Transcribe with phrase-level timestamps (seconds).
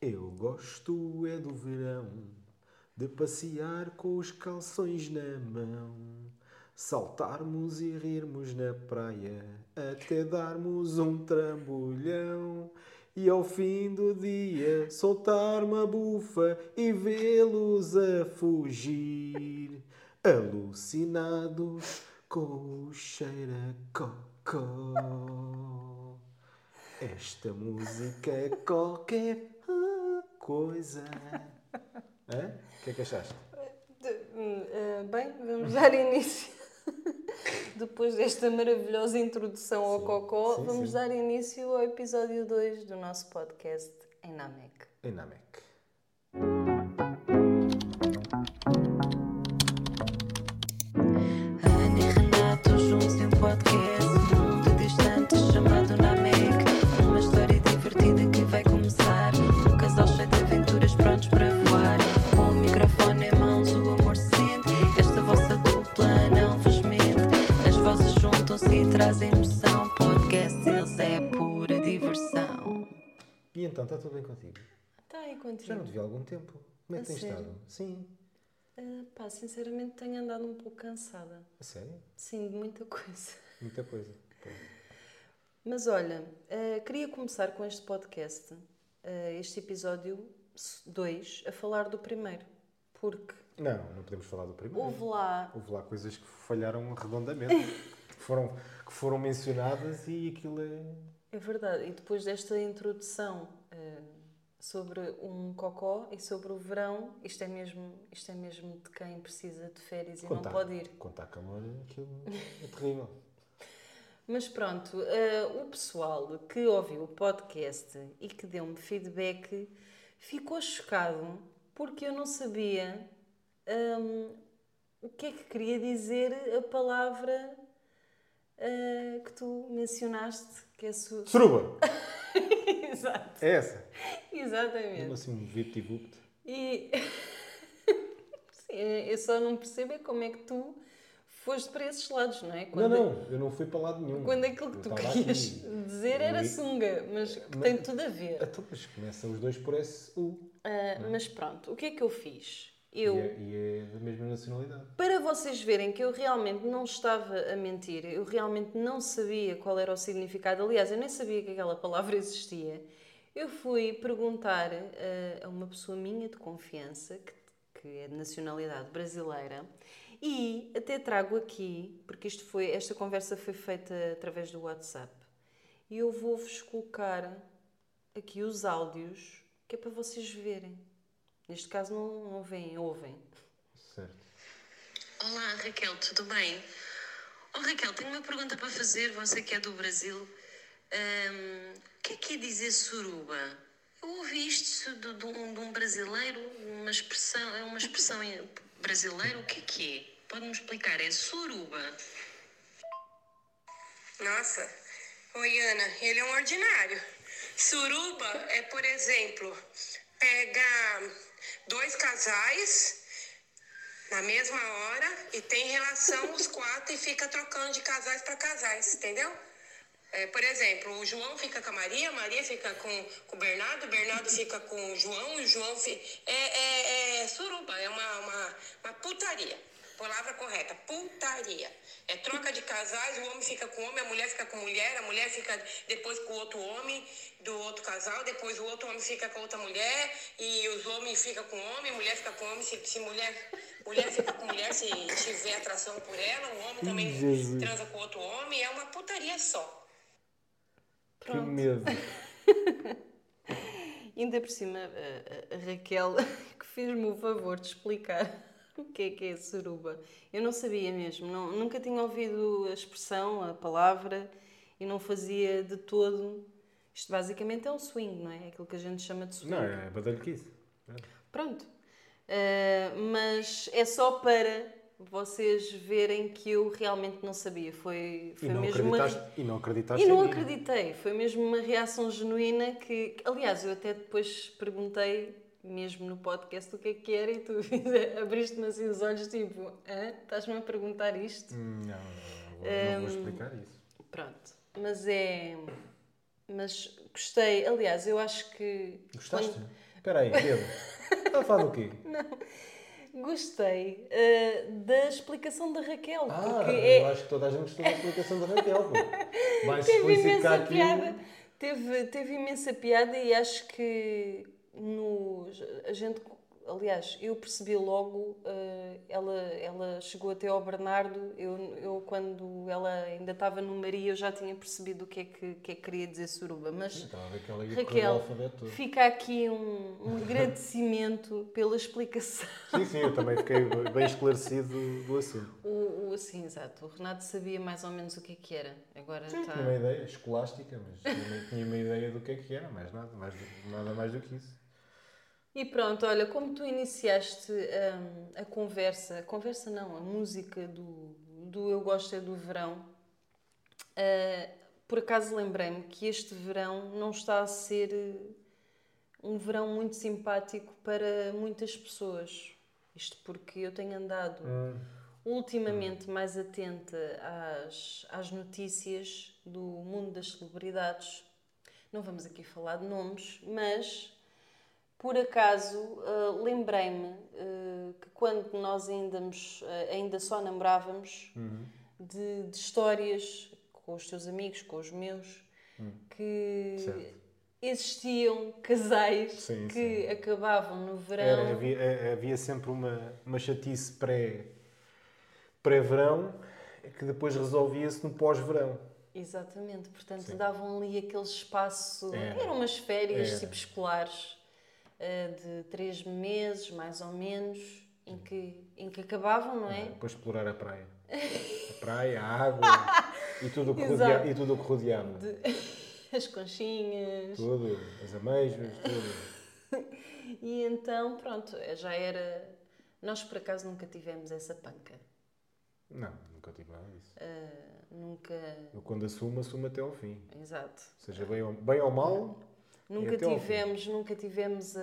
[0.00, 2.06] Eu gosto é do verão,
[2.96, 6.30] de passear com os calções na mão,
[6.72, 12.70] saltarmos e rirmos na praia, até darmos um trambolhão.
[13.16, 19.82] E ao fim do dia soltar uma bufa e vê-los a fugir,
[20.22, 24.94] alucinados com o cheiro a cocó.
[27.00, 29.57] Esta música é qualquer
[30.48, 31.04] coisa.
[32.30, 33.34] O que é que achaste?
[34.34, 36.52] Hum, eh, bem, vamos dar início.
[37.76, 40.94] Depois desta maravilhosa introdução ao Sim, Cocó, sim, vamos sim.
[40.94, 43.92] dar início ao episódio 2 do nosso podcast
[44.22, 44.86] em Namek.
[45.02, 45.67] Em Namek.
[69.08, 72.86] Trazem emoção Podcast eles é pura diversão
[73.54, 74.58] E então, está tudo bem contigo?
[75.02, 75.74] Está aí Já contigo.
[75.76, 76.52] não te vi há algum tempo.
[76.86, 77.38] Como é que tens sério?
[77.38, 77.58] estado?
[77.66, 78.06] Sim.
[78.76, 81.42] Ah, pá, sinceramente tenho andado um pouco cansada.
[81.58, 81.94] A sério?
[82.16, 83.32] Sim, de muita coisa.
[83.62, 84.12] Muita coisa.
[85.64, 88.54] Mas olha, ah, queria começar com este podcast,
[89.04, 90.18] ah, este episódio
[90.84, 92.44] 2, a falar do primeiro.
[92.92, 94.84] Porque Não, não podemos falar do primeiro.
[94.86, 97.54] houve lá Houve lá coisas que falharam redondamente.
[98.28, 100.82] foram, que foram mencionadas e aquilo é.
[101.32, 104.02] É verdade, e depois desta introdução eh,
[104.60, 109.18] sobre um cocó e sobre o verão, isto é mesmo, isto é mesmo de quem
[109.20, 110.88] precisa de férias e Quando não pode ir.
[110.98, 112.08] Quando está calor, aquilo
[112.62, 113.08] é terrível.
[114.28, 119.66] Mas pronto, eh, o pessoal que ouviu o podcast e que deu-me feedback
[120.18, 121.38] ficou chocado
[121.74, 123.08] porque eu não sabia
[123.66, 124.34] hum,
[125.00, 127.57] o que é que queria dizer a palavra
[128.58, 131.24] eh, que tu mencionaste, que é su...
[131.26, 131.78] Suruba!
[132.92, 133.84] Exato, É essa?
[134.32, 135.12] exatamente.
[135.12, 136.18] Assim, um vipt-vupt.
[136.44, 136.90] E
[138.50, 140.74] Sim, eu só não percebo é como é que tu
[141.26, 142.64] foste para esses lados, não é?
[142.66, 144.22] Não, Quando, não, eu não fui para lado nenhum.
[144.24, 145.16] Quando aquilo que tu querias
[145.58, 145.84] aqui.
[145.86, 148.38] dizer era sunga, mas que Mas- tem tudo a ver.
[148.42, 150.38] Então, mas começam os dois por S-U.
[150.64, 152.70] Ah, mas pronto, o que é que eu fiz?
[152.92, 154.86] Eu, E, é, e é da mesma nacionalidade.
[154.96, 159.78] para vocês verem que eu realmente não estava a mentir, eu realmente não sabia qual
[159.78, 162.82] era o significado, aliás, eu nem sabia que aquela palavra existia,
[163.34, 167.32] eu fui perguntar ah, a uma pessoa minha de confiança, que,
[167.80, 169.66] que é de nacionalidade brasileira,
[170.20, 175.12] e até trago aqui, porque isto foi, esta conversa foi feita através do WhatsApp,
[175.90, 177.36] e eu vou-vos colocar
[178.16, 180.87] aqui os áudios, que é para vocês verem.
[181.48, 183.18] Neste caso não, não veem, ouvem.
[183.94, 184.14] Certo.
[185.20, 186.62] Olá Raquel, tudo bem?
[187.54, 190.28] Oh Raquel, tenho uma pergunta para fazer, você que é do Brasil.
[190.92, 193.58] Ahm, o que é que é dizer suruba?
[194.02, 198.46] Eu ouvi isto de, de um, de um brasileiro, uma expressão, é uma expressão em-
[198.76, 200.28] brasileira, o que é que é?
[200.28, 201.00] Pode-me explicar?
[201.00, 201.96] É suruba.
[204.20, 204.70] Nossa,
[205.34, 207.00] oi Ana, ele é um ordinário.
[207.56, 209.56] Suruba é, por exemplo,
[210.18, 211.10] pega
[211.66, 213.02] dois casais
[214.10, 218.94] na mesma hora e tem relação os quatro e fica trocando de casais para casais,
[218.94, 219.30] entendeu?
[220.10, 223.38] É, por exemplo, o João fica com a Maria, a Maria fica com, com o
[223.38, 226.02] Bernardo, o Bernardo fica com o João, o João fica.
[226.24, 229.58] É, é, é suruba, é uma, uma, uma putaria.
[229.98, 231.70] Palavra correta, putaria.
[232.06, 234.60] É troca de casais, o homem fica com o homem, a mulher fica com a
[234.60, 237.04] mulher, a mulher fica depois com o outro homem
[237.40, 241.42] do outro casal, depois o outro homem fica com outra mulher, e os homens ficam
[241.44, 243.50] com o homem, mulher fica com o homem, se, se mulher,
[243.84, 247.60] mulher fica com mulher, se tiver atração por ela, o homem também Jesus.
[247.62, 249.86] transa com outro homem, é uma putaria só.
[251.20, 251.46] Que Pronto.
[251.48, 251.84] medo.
[254.16, 256.16] Ainda por cima, a, a- a Raquel
[256.58, 258.47] que fez-me o favor de explicar
[258.82, 260.00] o que é que é suruba.
[260.32, 264.30] Eu não sabia mesmo, não- nunca tinha ouvido a expressão, a palavra
[264.78, 266.44] e não fazia de todo.
[266.94, 268.46] Isto basicamente é um swing, não é?
[268.46, 269.50] É aquilo que a gente chama de swing.
[269.52, 270.46] Não, é badalhoquice.
[271.30, 271.64] Pronto.
[272.28, 274.66] Ah, mas é só para
[274.98, 277.72] vocês verem que eu realmente não sabia.
[277.72, 279.30] Foi, E foi não, mesmo uma.
[279.36, 283.72] e não acreditaste E não acreditei, foi mesmo uma reação genuína que, que, aliás, eu
[283.72, 285.34] até depois perguntei,
[285.64, 287.52] mesmo no podcast, o que é que era e tu
[288.20, 290.08] abriste-me assim os olhos, tipo, Hã?
[290.22, 291.54] estás-me a perguntar isto?
[291.54, 293.78] Não, não, não, não vou Hum, explicar isso.
[294.10, 295.56] Pronto, mas é.
[296.48, 298.98] Mas gostei, aliás, eu acho que.
[299.14, 299.52] Gostaste?
[299.52, 300.64] quando- Espera aí, Pedro.
[301.26, 301.90] Está a falar do quê?
[303.14, 307.84] Gostei eh, da explicação da Raquel, Ah, eu é, acho que toda a gente gostou
[307.84, 308.84] da explicação da Raquel.
[308.84, 308.94] pô.
[309.66, 310.68] Mais teve imensa aquilo.
[310.68, 311.14] piada.
[311.58, 314.46] Teve, teve imensa piada e acho que
[314.78, 315.46] no,
[315.84, 316.20] a gente,
[316.66, 322.92] aliás, eu percebi logo, eh, ela, ela chegou até ao Bernardo, eu, eu quando ela
[323.04, 325.82] ainda estava no Maria eu já tinha percebido o que é que, que, é que
[325.82, 328.22] queria dizer suruba, mas que Raquel,
[328.70, 332.48] fica aqui um, um agradecimento pela explicação.
[332.70, 335.54] Sim, sim, eu também fiquei bem esclarecido do assunto.
[335.64, 338.76] O, o, assim, exato, o Renato sabia mais ou menos o que é que era,
[338.94, 339.52] agora Sim, está...
[339.52, 342.92] tinha uma ideia escolástica, mas também tinha uma ideia do que é que era, mais
[342.92, 343.34] nada, mais,
[343.70, 344.57] nada mais do que isso.
[345.54, 351.16] E pronto, olha, como tu iniciaste hum, a conversa, a conversa não, a música do,
[351.46, 352.84] do Eu Gosto é do Verão,
[353.98, 354.48] ah,
[354.86, 358.36] por acaso lembrei-me que este verão não está a ser
[359.22, 362.52] um verão muito simpático para muitas pessoas.
[362.94, 364.42] Isto porque eu tenho andado
[365.24, 366.96] ultimamente mais atenta
[367.66, 371.24] às, às notícias do mundo das celebridades.
[371.92, 374.16] Não vamos aqui falar de nomes, mas
[374.98, 381.32] por acaso uh, lembrei-me uh, que quando nós ainda, nos- uh, ainda só namorávamos,
[382.00, 385.42] de, de histórias com os teus amigos, com os meus,
[386.10, 387.14] que Certo.
[387.62, 390.08] existiam casais Sim, que sim.
[390.08, 391.24] acabavam no verão.
[391.24, 394.46] Era, havia, eh, havia sempre uma, uma chatice pré-
[395.62, 396.34] pré-verão
[396.98, 398.78] que depois resolvia-se no pós-verão.
[399.14, 400.36] Exatamente, portanto Sim.
[400.36, 402.42] davam ali aquele espaço, Era.
[402.42, 403.40] eram umas férias Era.
[403.40, 404.37] tipo escolares eh,
[404.98, 407.58] de três meses, mais ou menos,
[408.06, 409.84] em que, em que acabavam, não é?
[409.86, 410.86] Depois explorar a praia.
[411.08, 412.68] A praia, a água
[413.42, 414.12] e tudo o que, Exato.
[414.12, 415.18] rodea, e tudo o que rodeava.
[416.12, 417.36] As conchinhas.
[417.36, 419.88] Tudo, as ameijoas, tudo.
[420.42, 422.46] E então, pronto, eh, já era.
[423.00, 424.94] Nós por acaso nunca tivemos essa panca.
[425.90, 427.12] Não, nunca tive nada disso.
[427.16, 428.34] Eh, nunca.
[428.74, 430.22] Eu quando assumo, assumo até ao fim.
[430.38, 430.82] Exato.
[430.98, 432.38] Seja bem ou, bem ou mal,
[432.88, 434.82] Nunca tivemos, nunca tivemos a,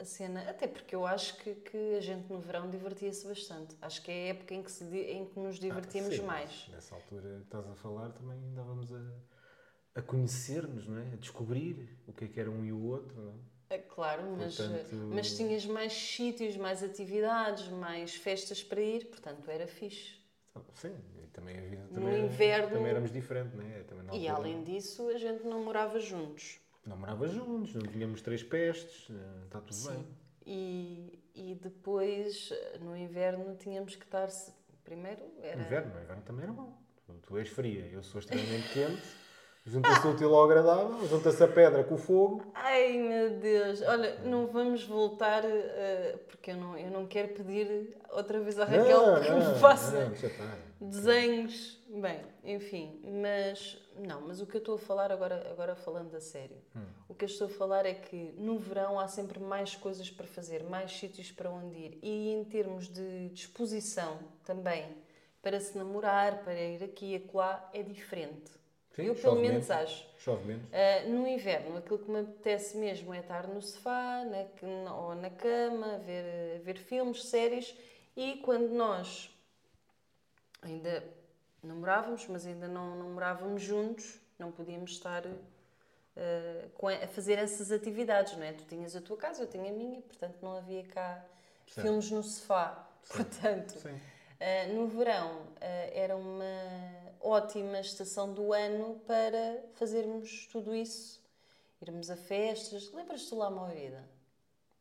[0.00, 3.76] a cena, até porque eu acho que, que a gente no verão divertia-se bastante.
[3.82, 6.68] Acho que é a época em que, se, em que nos divertimos Ah, sim, mais.
[6.68, 9.00] Nessa altura estás a falar também andávamos a,
[9.96, 11.12] a conhecer-nos, não é?
[11.12, 13.74] A descobrir o que é que era um e o outro, não é?
[13.74, 19.50] É claro, mas, Portanto- mas tinhas mais sítios, mais atividades, mais festas para ir, portanto
[19.50, 20.20] era fixe.
[20.50, 23.82] Então, Sim, e também a vida No também, era- inverno- também éramos diferentes, não é?
[23.84, 26.58] Também E além disso, a gente não morava juntos.
[26.84, 29.92] Não morava juntos, não tínhamos três pestes, eh, está tudo Sim.
[29.94, 30.06] bem.
[30.44, 34.28] E, e depois, no inverno, tínhamos que estar.
[34.84, 35.60] Primeiro era.
[35.62, 36.76] Inverno, no inverno também era bom.
[37.06, 39.02] Tu, tu és fria, eu sou extremamente quente,
[39.64, 42.42] junta-se o útil ao agradável, junta-se a pedra com o fogo.
[42.54, 47.96] Ai meu Deus, olha, não vamos voltar, eh, porque eu não, eu não quero pedir
[48.10, 50.58] outra vez à Raquel que me faça não, estar.
[50.80, 51.80] desenhos.
[51.94, 56.20] Bem, enfim, mas não, mas o que eu estou a falar agora, agora falando a
[56.20, 56.56] sério,
[57.06, 60.26] o que eu estou a falar é que no verão há sempre mais coisas para
[60.26, 64.96] fazer, mais sítios para onde ir e em termos de disposição também
[65.42, 68.61] para se namorar, para ir aqui e acolá, é diferente.
[68.94, 70.06] Sim, eu pelo menos acho.
[70.18, 70.64] Chove menos.
[70.64, 75.30] Uh, no inverno, aquilo que me apetece mesmo é estar no sofá na, ou na
[75.30, 77.74] cama, ver, ver filmes, séries.
[78.14, 79.30] E quando nós
[80.60, 81.02] ainda
[81.62, 88.36] namorávamos, mas ainda não, não morávamos juntos, não podíamos estar uh, a, fazer essas atividades,
[88.36, 88.52] não é?
[88.52, 91.24] Tu tinhas a tua casa, eu tinha a minha, portanto não havia cá
[91.66, 92.88] filmes no sofá.
[93.08, 93.88] Portanto, Sim.
[93.94, 101.22] Uh, no verão era uma ótima estação do ano para fazermos tudo isso.
[101.80, 102.92] Irmos a festas.
[102.92, 104.08] Lembras-te do La Movida?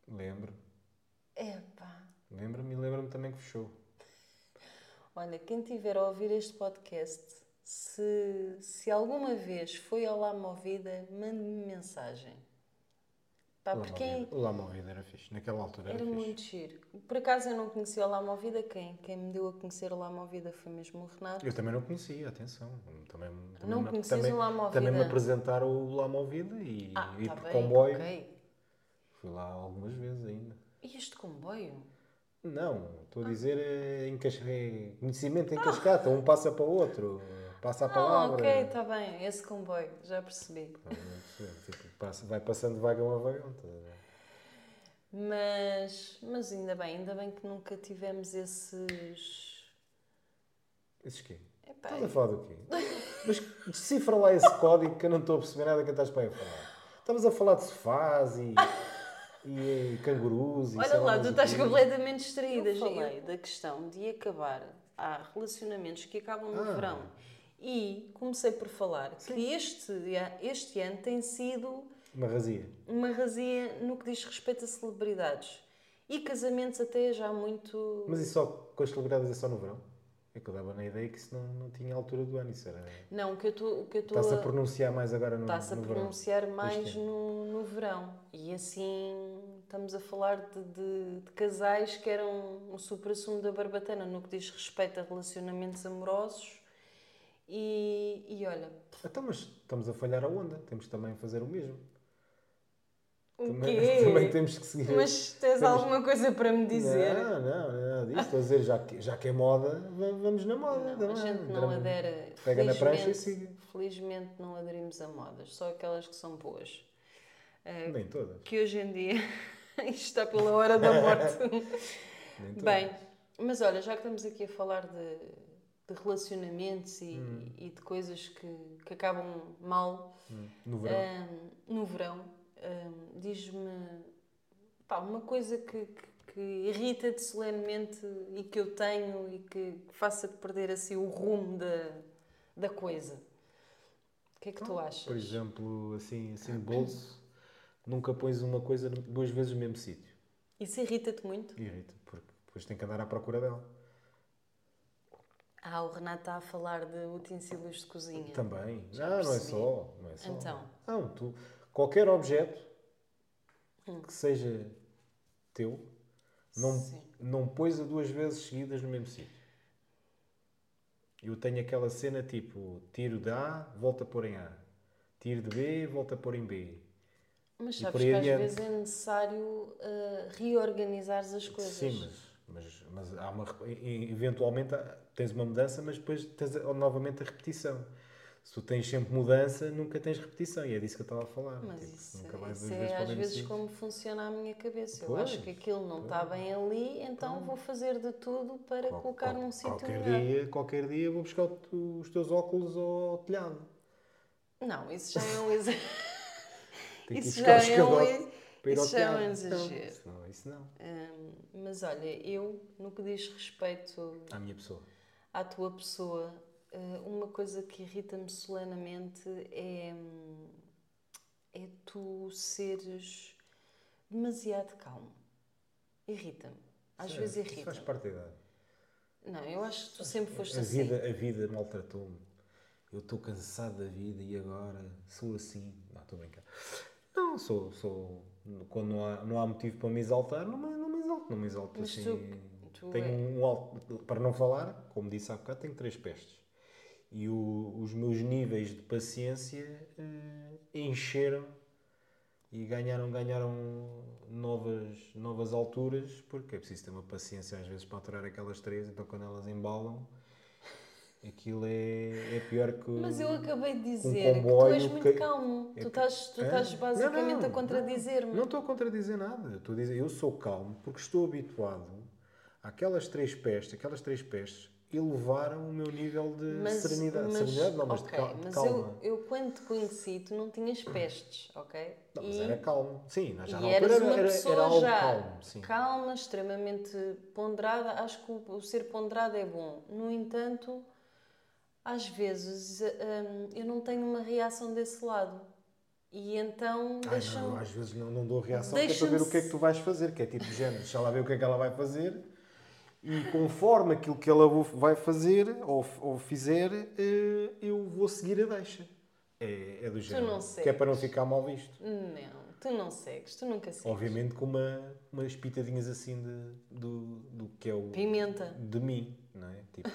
[0.08, 0.54] Lembro.
[1.36, 2.08] Epá!
[2.30, 3.72] Lembro-me e lembro-me também que fechou.
[5.16, 7.24] Olha, quem tiver a ouvir este podcast,
[7.64, 12.36] se, se alguma vez foi ao La Movida, mande-me mensagem.
[13.63, 15.32] Pá, porque O La Movida era fixe.
[15.32, 16.15] Naquela altura era, era fixe.
[16.25, 16.80] muito giro.
[17.08, 18.98] Por acaso eu não conhecia o La Movida, quem?
[19.03, 21.46] Quem me deu a conhecer o La Movida foi mesmo o Renato.
[21.46, 22.72] Eu também não conhecia, atenção.
[23.08, 23.30] Também, também
[23.70, 24.72] Não também, o La Movida?
[24.72, 27.96] Também me apresentaram o La Movida e, Ah, e tá por bem, comboio.
[27.96, 28.38] ok.
[29.12, 30.58] Fui lá algumas vezes ainda.
[30.82, 31.84] E este comboio?
[32.44, 34.18] Não, estou a dizer é, em
[35.00, 36.10] conhecimento em cascata.
[36.10, 37.22] Um passa para o outro.
[37.62, 38.36] Passa a Ah, palavra.
[38.38, 40.74] ok, está bem, esse comboio, já percebi.
[41.65, 43.53] Tipo, passa- vai passando de vagão a vagão.
[43.62, 43.91] ver?
[45.13, 49.62] Mas, mas ainda bem, ainda bem que nunca tivemos esses.
[51.03, 51.38] Esses quê?
[51.68, 52.56] Epá, Estás a falar do quê?
[53.25, 56.24] Mas decifra lá esse código que eu não estou a perceber nada que estás para
[56.24, 56.72] aí a falar.
[57.00, 58.56] Estamos a falar de sofás e,
[59.46, 62.70] E cangurus e Olha lá, tu estás completamente distraída.
[62.70, 64.62] Eu falei da questão de acabar.
[64.98, 66.74] Há relacionamentos que acabam no Ah.
[66.74, 67.01] verão.
[67.62, 69.91] E comecei por falar que este,
[70.41, 72.68] este ano tem sido Uma razia.
[72.88, 75.60] uma razia no que diz respeito a celebridades.
[76.10, 78.06] E casamentos até já muito.
[78.08, 79.77] Mas isso só com as celebridades é só no verão?
[80.34, 82.51] É que eu dava na ideia que isso não, não tinha altura do ano.
[82.51, 82.84] Isso era.
[83.12, 85.82] Não, o que eu estou- Está-se a a- pronunciar mais agora no, Está-se a no
[85.84, 85.96] verão.
[85.96, 88.13] pronunciar mais no, no verão.
[88.34, 94.06] E assim estamos a falar de, de- de casais que eram o supra-sumo da barbatana
[94.06, 96.61] no que diz respeito a relacionamentos amorosos.
[97.53, 98.72] E, e olha,
[99.03, 100.58] Então, mas estamos a falhar a onda.
[100.67, 101.77] Temos também a fazer o mesmo.
[103.38, 103.98] o também, quê?
[104.05, 104.96] também temos que seguir.
[104.96, 107.13] Mas tens temos- alguma coisa para me dizer?
[107.15, 108.05] Não, não, não.
[108.08, 108.20] Disso.
[108.22, 110.96] Estou a dizer, já que, já que é moda, va- vamos na moda.
[110.96, 112.34] Não, a gente não adere.
[112.46, 113.50] Pega na prancha e siga.
[113.74, 116.86] Felizmente não aderimos a modas, só aquelas que são boas.
[117.65, 118.41] Eh, Nem todas.
[118.43, 119.13] que hoje em dia
[119.86, 121.38] isto está pela hora da morte.
[122.63, 122.89] Bem,
[123.38, 125.17] mas olha, já que estamos aqui a falar de,
[125.94, 127.46] de relacionamentos e, Hum.
[127.58, 128.48] e de coisas que,
[128.86, 130.98] que acabam mal Hum, No verão.
[131.00, 132.26] ahm, no verão,
[132.64, 134.04] ahm, diz-me
[134.88, 138.00] pá, uma coisa que, que, que irrita-te solenemente
[138.36, 141.92] e que eu tenho e que faça-te perder assim o rumo da,
[142.56, 143.16] da coisa.
[144.36, 145.04] O que é que tu achas?
[145.04, 147.22] Por exemplo, assim, assim de bolso,
[147.86, 150.16] nunca pões uma coisa duas vezes no mesmo sítio.
[150.60, 151.60] Isso irrita-te muito?
[151.60, 153.81] Irrita, porque depois tem que andar à procura dela.
[155.62, 158.34] Ah, o Renato está a falar de utensílios de cozinha.
[158.34, 158.84] Também.
[158.91, 159.94] Já não, não é só.
[160.01, 160.32] Não é só.
[160.32, 160.70] Então.
[160.88, 161.36] Não, tu,
[161.72, 162.60] qualquer objeto
[163.88, 164.01] Hum.
[164.01, 164.65] que seja
[165.53, 165.80] teu,
[166.56, 167.01] não, Sim.
[167.20, 169.41] não pões a duas vezes seguidas no mesmo sítio.
[171.22, 174.51] Eu tenho aquela cena tipo, tiro de A, volta a pôr em A.
[175.20, 176.80] Tiro de B, volta a pôr em B.
[177.60, 181.74] Mas sabes que às vezes é necessário ah, reorganizar as coisas.
[181.74, 184.75] Sim, mas, mas, mas há uma, eventualmente
[185.15, 187.84] tens uma mudança, mas depois tens novamente a repetição.
[188.43, 190.65] Se tu tens sempre mudança, nunca tens repetição.
[190.65, 191.62] E é disso que eu estava a falar.
[191.62, 193.48] Mas Tipo, isso, nunca isso vezes é para o às vezes sítio.
[193.50, 195.05] como funciona a minha cabeça.
[195.05, 198.89] Eu Pois, acho que aquilo não está bem ali, então vou fazer de tudo para
[198.89, 200.22] Qual- colocar qual- num sítio qualquer melhor.
[200.22, 203.62] dia, qualquer dia vou buscar o os teus óculos ao telhado.
[204.62, 205.81] Não, isso já é um exagero.
[207.10, 208.01] Isso buscar já é um
[208.65, 209.96] isso já é um exagero.
[210.32, 210.62] Isso não.
[210.80, 214.82] Hum, mas olha, eu, no que diz respeito À minha pessoa.
[215.34, 216.34] à tua pessoa,
[216.72, 219.94] eh, uma coisa que irrita-me solenamente é,
[221.54, 223.36] é tu seres
[224.10, 225.14] demasiado calmo.
[226.08, 226.56] Irrita-me.
[226.98, 228.36] Às é- vezes isso faz parte da idade.
[229.26, 230.84] Não, eu acho que tu sempre foste A assim.
[230.84, 232.20] vida, a vida maltratou-me.
[232.92, 235.74] Eu estou cansado da vida e agora sou assim.
[235.94, 236.44] Não, estou a brincar.
[237.16, 237.72] Não, sou.
[237.74, 238.26] sou
[238.70, 241.26] quando não há, não há motivo para me exaltar, não me, não me exalto.
[241.30, 242.04] Não me exalto Mas assim.
[242.04, 243.98] tu- tu tenho é- um alto.
[244.06, 246.40] Para não falar, como disse há bocado, tenho três pestes.
[247.12, 251.46] E o- os meus níveis de paciência eh, encheram
[252.52, 253.54] e ganharam, ganharam
[254.30, 258.90] novas, novas alturas, porque é preciso ter uma paciência às vezes para aturar aquelas três,
[258.90, 260.06] então quando elas embalam,
[261.28, 262.90] aquilo é, é pior que.
[262.90, 265.72] Mas eu acabei de dizer que tu és muito que- calmo.
[265.75, 268.34] é Tu estás, tu estás basicamente Não, não, a contradizer-me.
[268.34, 269.58] Não estou a contradizer nada.
[269.58, 271.86] Estou a dizer, eu sou calmo porque estou habituado
[272.63, 277.32] àquelas três pestes, aquelas três pestes elevaram o meu nível de serenidade.
[277.34, 278.98] serenidade não, mas de ok, cal- de mas calma.
[279.01, 281.96] eu, eu quando te conheci, tu não tinhas pestes, ok?
[282.13, 283.01] Não, mas E- era calmo.
[283.08, 285.38] Sim, já E na eras altura uma era, era, pessoa era algo já calmo.
[285.44, 285.62] Sim.
[285.62, 286.98] calma, extremamente
[287.34, 287.92] ponderada.
[288.04, 289.82] Acho que o, o ser ponderado é bom.
[289.88, 290.84] No entanto,
[291.84, 295.42] às vezes hum, eu não tenho uma reação desse lado.
[296.12, 297.48] E então Ai, deixa-me.
[297.48, 299.50] não, às vezes não, não dou reação que é para ver o que é que
[299.50, 301.44] tu vais fazer, que é tipo de género, deixa lá ver o que é que
[301.44, 302.22] ela vai fazer
[303.04, 308.46] e conforme aquilo que ela vai fazer ou, ou fizer, eh, eu vou seguir a
[308.46, 308.88] deixa.
[309.40, 310.38] É, é do género.
[310.62, 311.72] que é para não ficar mal visto.
[311.82, 313.88] Não, tu não segues, tu nunca segues.
[313.88, 317.90] Obviamente com uma, umas pitadinhas assim de, do, do que é o.
[317.90, 318.56] Pimenta.
[318.60, 319.64] De mim, não é?
[319.74, 319.90] Tipo.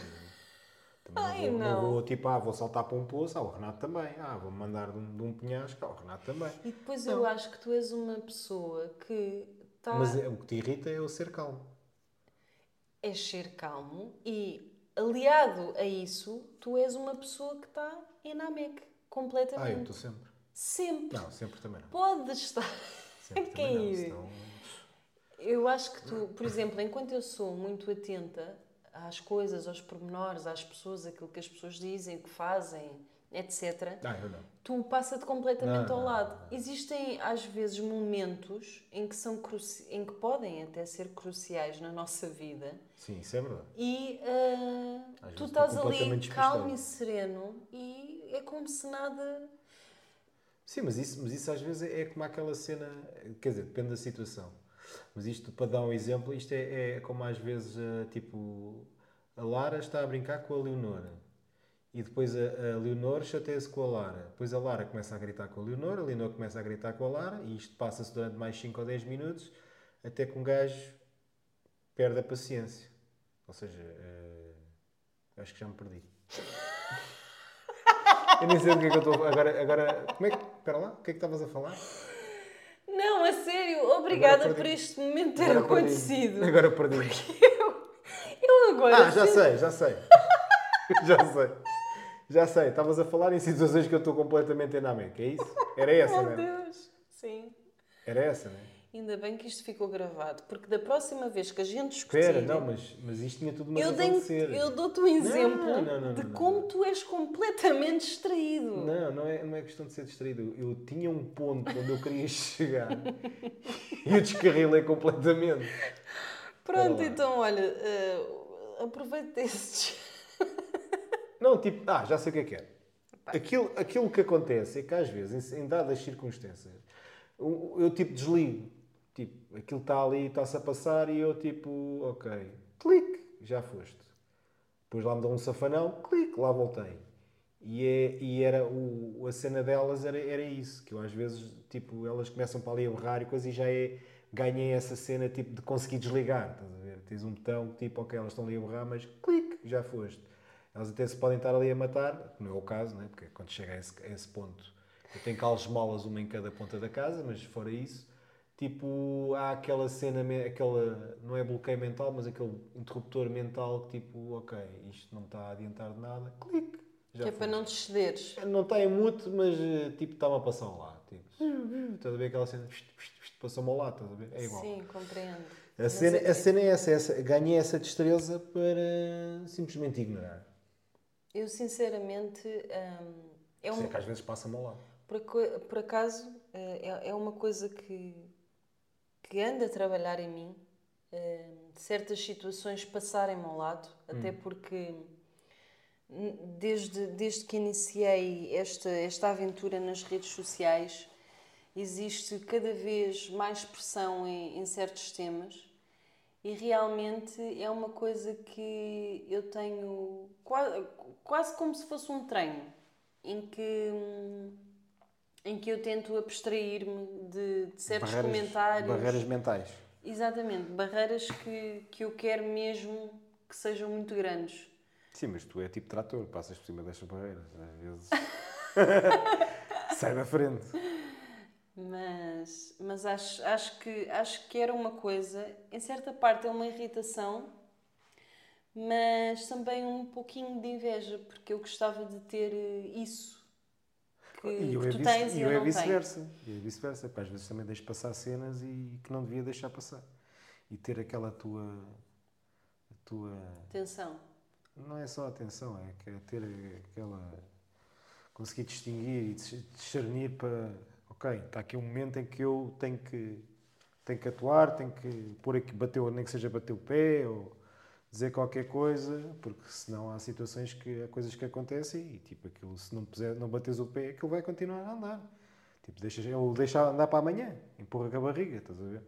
[1.15, 1.81] Também Ai, vou, não.
[1.93, 4.15] vou tipo, ah, vou saltar para um poço, ah, o Renato também.
[4.19, 6.51] Ah, vou mandar de um, de um penhasco, ah, o Renato também.
[6.65, 9.45] E depois eu acho que tu és uma pessoa que
[9.77, 9.95] está.
[9.95, 11.61] Mas é- o que te irrita é eu ser calmo.
[13.03, 18.83] é ser calmo e, aliado a isso, tu és uma pessoa que está em Namek,
[18.83, 19.91] Ah, eu completamente.
[19.91, 20.29] estou sempre.
[20.53, 21.19] Sempre.
[21.19, 21.89] Não, sempre também não.
[21.91, 22.65] Pode estar.
[23.23, 24.29] Sempre Quem também não.
[24.29, 24.31] senão-
[25.39, 28.59] Eu acho que tu, por exemplo, enquanto eu sou muito atenta
[29.07, 32.91] às coisas, aos pormenores, às pessoas, aquilo que as pessoas dizem, o que fazem
[33.33, 34.39] etc., Ah, eu não.
[34.63, 36.55] tu passa-te completamente Não, ao não, lado.
[36.55, 39.41] Existem, às vezes, momentos em que, são
[39.91, 43.67] em que podem até ser cruciais na nossa vida Sim, isso é verdade.
[43.77, 44.21] e
[45.23, 49.49] Às tu estás ali calmo e sereno e é como se nada.
[50.65, 52.89] Sim, mas isso, mas isso às vezes é, é como aquela cena,
[53.41, 54.51] quer dizer, depende da situação.
[55.15, 58.87] Mas isto, para dar um exemplo, isto é, é como às vezes, eh, tipo,
[59.37, 61.13] a Lara está a brincar com a Leonora.
[61.93, 64.23] E depois a, a Leonor chateia-se com a Lara.
[64.31, 67.07] Depois a Lara começa a gritar com a Leonor, a Leonor começa a gritar com
[67.07, 69.53] a Lara, e isto passa-se durante mais 5 ou 10 minutos,
[70.05, 70.93] até que um gajo
[71.95, 72.91] perde a paciência.
[73.47, 74.55] Ou seja, eh,
[75.39, 76.03] acho que já me perdi.
[78.41, 79.25] Eu nem sei do que é que eu estou.
[79.25, 80.37] Agora, agora, como é que.
[80.37, 81.75] Espera lá, o que é que estavas a falar?
[82.97, 84.73] Não, a sério, obrigada por perdi.
[84.73, 85.75] este momento ter Agora perdi.
[85.75, 86.45] acontecido.
[86.45, 87.11] Agora perdi.
[88.43, 88.97] Eu agora.
[88.97, 89.97] Ah, já sei, já sei.
[91.07, 91.51] já sei.
[92.29, 95.57] Já sei, estavas a falar em situações que eu estou completamente em Namek, é isso?
[95.77, 96.37] Era essa, Meu não é?
[96.65, 96.91] Deus.
[97.11, 97.53] Sim.
[98.07, 98.76] Era essa, não é?
[98.95, 102.19] Ainda bem que isto ficou gravado, porque da próxima vez que a gente discutir.
[102.19, 104.55] Espera, não, mas, mas isto tinha tudo uma eu, razão de ser.
[104.55, 106.69] eu dou-te um exemplo não, não, de não, como não.
[106.69, 108.77] tu és completamente distraído.
[108.85, 110.55] Não, não é, não é questão de ser distraído.
[110.57, 112.89] Eu tinha um ponto onde eu queria chegar
[114.07, 115.67] e eu descarrilei completamente.
[116.65, 118.27] Pronto, então olha, eh,
[118.81, 119.97] aproveita esses.
[121.41, 122.67] Não, tipo, ah, já sei o que é que é.
[123.27, 126.75] Aquilo, aquilo que acontece é que às vezes, em, dadas circunstâncias,
[127.39, 128.71] eu, tipo desligo.
[129.17, 133.97] Tipo, aquilo está ali, está-se a passar e eu tipo, ok, clique, já foste.
[134.85, 136.99] Depois lá me dão um safanão, clique, lá voltei.
[137.63, 141.51] E, é, e era o, a cena delas era, era isso, que eu às vezes,
[141.71, 143.99] tipo, elas começam para ali a berrar e coisa e já é,
[144.31, 146.99] ganhei essa cena tipo de conseguir desligar, estás a ver?
[147.09, 150.23] Tens um botão que tipo, ok, elas estão ali a berrar, mas clique, já foste.
[150.75, 153.09] Elas até se podem estar ali a matar, que não é o caso, né?
[153.11, 154.77] porque quando chega a esse, a esse ponto
[155.15, 158.07] eu tenho calos molas uma em cada ponta da casa, mas fora isso,
[158.57, 164.33] tipo, há aquela cena, aquela, não é bloqueio mental, mas aquele interruptor mental que tipo,
[164.35, 164.59] ok,
[164.91, 166.79] isto não está a adiantar de nada, clique,
[167.15, 168.37] já que é para não te cederes.
[168.47, 171.01] Não está em mute, mas eh, tipo, está-me a passar lado.
[171.09, 171.25] Tipo,
[171.95, 172.69] estás a ver aquela cena,
[173.41, 174.29] passou-me lado, estás a ver?
[174.35, 174.63] É igual.
[174.63, 175.45] Sim, compreendo.
[175.79, 180.47] A cena, é- a cena é essa, essa, ganhei essa destreza para simplesmente ignorar.
[181.35, 183.31] Eu sinceramente hum,
[183.63, 184.79] é um, é que às vezes passa-me lado.
[185.07, 188.15] por, por acaso eh, é, é uma coisa que,
[189.29, 190.57] que anda a trabalhar em mim.
[191.13, 194.95] hum, certas situações passarem-me ao lado, até porque
[196.59, 201.09] desde, desde que iniciei esta, esta aventura nas redes sociais
[201.75, 205.69] existe cada vez mais pressão em, em certos temas
[206.43, 210.87] e realmente é uma coisa que eu tenho quase,
[211.25, 212.73] quase como se fosse um treino
[213.25, 214.57] em que, hum,
[215.47, 218.89] em que eu tento abstrair-me de, de certos comentários.
[218.89, 219.71] Barreiras mentais.
[220.05, 223.11] Exatamente, barreiras que, que eu quero mesmo
[223.49, 224.69] que sejam muito grandes.
[225.13, 227.45] Sim, mas tu é tipo trator, passas por cima destas barreiras.
[227.55, 228.11] Às vezes.
[229.97, 230.67] Sai da frente.
[231.77, 236.67] Mas, mas acho, acho, que, acho que era uma coisa, em certa parte é uma
[236.67, 237.53] irritação,
[238.75, 243.46] mas também um pouquinho de inveja, porque eu gostava de ter eh, isso
[244.55, 245.65] que, E que é, tu vice- tens e eu, eu é não tenho.
[245.65, 246.31] vice-versa.
[246.47, 247.09] E é vice-versa.
[247.09, 250.03] Pá, Às vezes também deixo passar cenas e que não devia deixar passar.
[250.71, 251.65] E ter aquela tua.
[252.91, 254.17] A tua Atenção.
[254.77, 256.43] Não é só atenção, é é ter
[256.85, 257.33] aquela.
[258.35, 260.73] conseguir distinguir e dis- discernir para.
[261.11, 263.43] Ok, está aqui um momento em que eu tenho que,
[264.05, 267.56] tenho que atuar, tenho que pôr aqui, bater, nem que seja bater o pé ou
[268.17, 272.77] dizer qualquer coisa, porque senão há situações que há coisas que acontecem e tipo aquilo,
[272.79, 275.21] se não, puser, não bateres o pé, aquilo vai continuar a andar.
[275.83, 279.03] Tipo, deixas, ou deixa andar para amanhã, empurra com a barriga, estás a ver?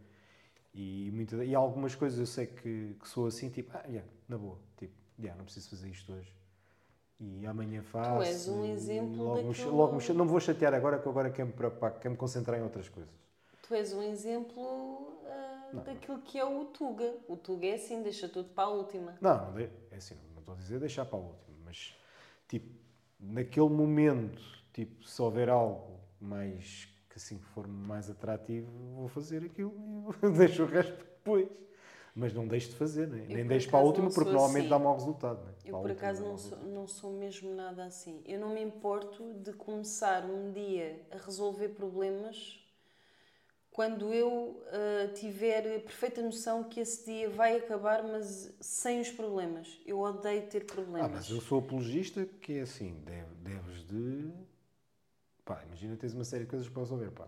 [0.73, 4.37] E, muita, e algumas coisas eu sei que, que sou assim, tipo, ah, yeah, na
[4.37, 6.31] boa, tipo, yeah, não preciso fazer isto hoje.
[7.19, 8.21] E amanhã faço.
[8.21, 11.29] és um exemplo logo, me, daquilo- logo me Não me vou chatear agora, que agora
[11.31, 13.11] quero me preocupar, quero me concentrar em outras coisas.
[13.63, 15.19] Tu és um exemplo
[15.77, 17.15] ah, daquilo que é o Tuga.
[17.27, 19.17] O Tuga é assim, deixa tudo para a última.
[19.21, 21.95] Não, não é assim, não estou a dizer deixar para a última, mas
[22.47, 22.67] tipo,
[23.19, 24.41] naquele momento,
[24.73, 29.73] tipo, se houver algo mais que assim for mais atrativo, vou fazer aquilo
[30.23, 31.47] e deixo o resto depois.
[32.15, 33.25] Mas não deixo de fazer, né?
[33.29, 34.69] nem deixo para a última não porque normalmente assim.
[34.69, 35.45] dá mau resultado.
[35.45, 35.53] Né?
[35.63, 38.21] Eu, Para por acaso, não sou, não sou mesmo nada assim.
[38.25, 42.59] Eu não me importo de começar um dia a resolver problemas
[43.79, 49.09] quando eu ah, tiver a perfeita noção que esse dia vai acabar, mas sem os
[49.09, 49.79] problemas.
[49.85, 51.09] Eu odeio ter problemas.
[51.09, 54.33] Ah, mas eu sou apologista que é assim, deve- deves de.
[55.45, 57.25] Pá, imagina tens uma série de coisas para resolver, pá.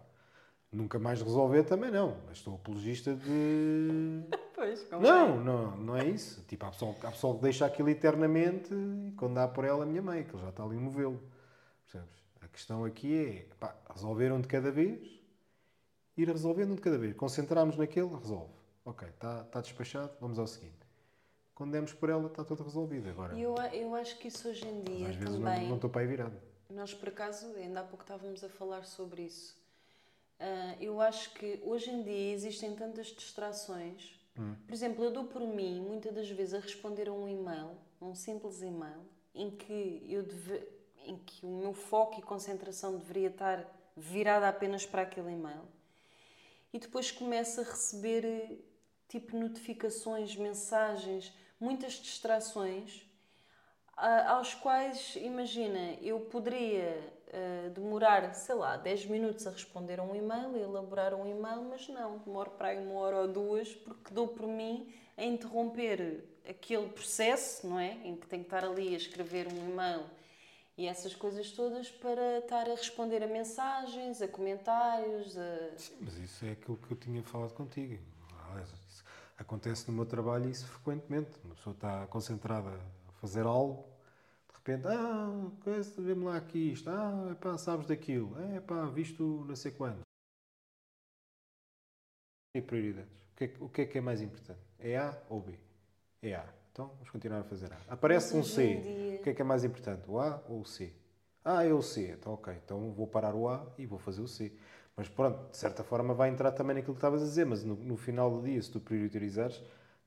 [0.70, 4.24] Nunca mais resolver também não, mas estou apologista de.
[4.54, 6.44] Pois, como Não, não, não é isso.
[6.50, 9.88] Tipo, há pessoal, há pessoal que deixa aquilo eternamente e quando dá por ela a
[9.88, 11.18] minha mãe, que ele já está ali no novelo.
[11.86, 12.22] Percebes?
[12.42, 15.21] A questão aqui é, pá, resolver um de cada vez,
[16.18, 17.16] ir resolvendo um de cada vez.
[17.16, 18.54] Concentrarmos naquele, resolve.
[18.84, 20.80] Ok, está está despachado, vamos ao seguinte.
[21.54, 23.10] Quando demos por ela, está tudo resolvido.
[23.10, 25.68] Agora, eu, eu acho que isso hoje em dia às vezes não, também.
[25.68, 26.36] não estou para aí virado.
[26.70, 29.56] Nós, por acaso, ainda há pouco estávamos a falar sobre isso.
[30.40, 34.20] Ah, eu acho que hoje em dia existem tantas distrações.
[34.66, 38.16] Por exemplo, eu dou por mim, muitas das vezes, a responder a um e-mail, um
[38.16, 40.68] simples e-mail, em que, eu deve,
[41.06, 45.62] em que o meu foco e concentração deveria estar virada apenas para aquele e-mail.
[46.74, 48.58] E depois começo a receber eh,
[49.08, 53.06] tipo notificações, mensagens, muitas distrações
[54.02, 60.16] aos quais, imagina, eu poderia eh, demorar, sei lá, 10 minutos a responder a um
[60.16, 64.12] e-mail, a elaborar um e-mail, mas não, demoro para aí uma hora ou duas, porque
[64.12, 67.92] dou por mim a interromper aquele processo, não é?
[68.04, 70.04] Em que tenho que estar ali a escrever um e-mail
[70.78, 75.78] e essas coisas todas para estar a responder a mensagens, a comentários, a...
[75.78, 77.98] Sim, mas isso é aquilo que eu tinha falado contigo.
[78.50, 79.04] Aliás, isso
[79.38, 81.32] acontece no meu trabalho isso frequentemente.
[81.44, 82.70] Uma pessoa está concentrada
[83.08, 83.86] a fazer algo,
[84.50, 89.46] de repente, ah, coisa, vê-me lá aqui isto, ah, pá, sabes daquilo, é pá, visto
[89.48, 90.02] não sei quando.
[92.54, 93.12] E prioridades?
[93.32, 94.62] O que, é, o que é que é mais importante?
[94.80, 95.58] É A ou B?
[96.22, 96.61] É A.
[96.72, 97.78] Então vamos continuar a fazer A.
[97.94, 98.76] Aparece um C.
[98.76, 100.10] dia- O que é que é mais importante?
[100.10, 100.94] O A ou o C?
[101.44, 102.12] Ah, é o C.
[102.12, 102.54] Então, ok.
[102.64, 104.52] Então vou parar o A e vou fazer o C.
[104.96, 107.76] Mas pronto, de certa forma vai entrar também naquilo que estavas a dizer, mas no,
[107.76, 109.62] no final do dia, se tu priorizares,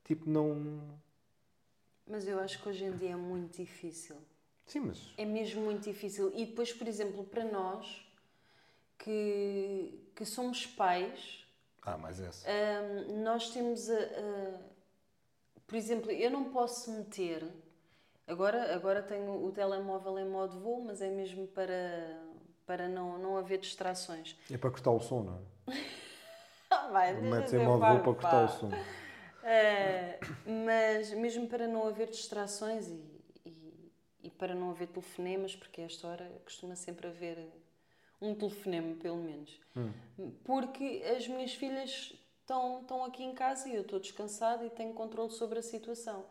[0.05, 0.98] tipo, não.
[2.07, 4.16] Mas eu acho que hoje em dia é muito difícil.
[4.66, 5.12] Sim, mas.
[5.16, 6.33] É mesmo muito difícil.
[6.35, 8.07] E depois, por exemplo, para nós
[8.98, 11.44] que, que somos pais,
[11.83, 12.46] Ah, mais essa.
[12.48, 14.61] hum, nós temos a, a-
[15.66, 17.46] Por exemplo, eu não posso meter.
[18.27, 22.22] Agora, agora tenho o telemóvel em modo voo, mas é mesmo para,
[22.66, 24.37] para não, não haver distrações.
[24.50, 25.35] É para cortar o som, não
[25.68, 25.74] é?
[26.70, 28.70] Ah, vai, Metes em modo voo para cortar o som.
[29.46, 30.18] Eh,
[30.66, 35.85] mas mesmo para não haver distrações e, e, e para não haver telefonemas, porque a
[35.85, 37.53] esta hora costuma sempre haver
[38.22, 39.61] um telefonema, pelo menos.
[40.44, 44.92] Porque as minhas filhas estão, estão aqui em casa e eu estou descansada e tenho
[44.92, 46.24] controle sobre a situação.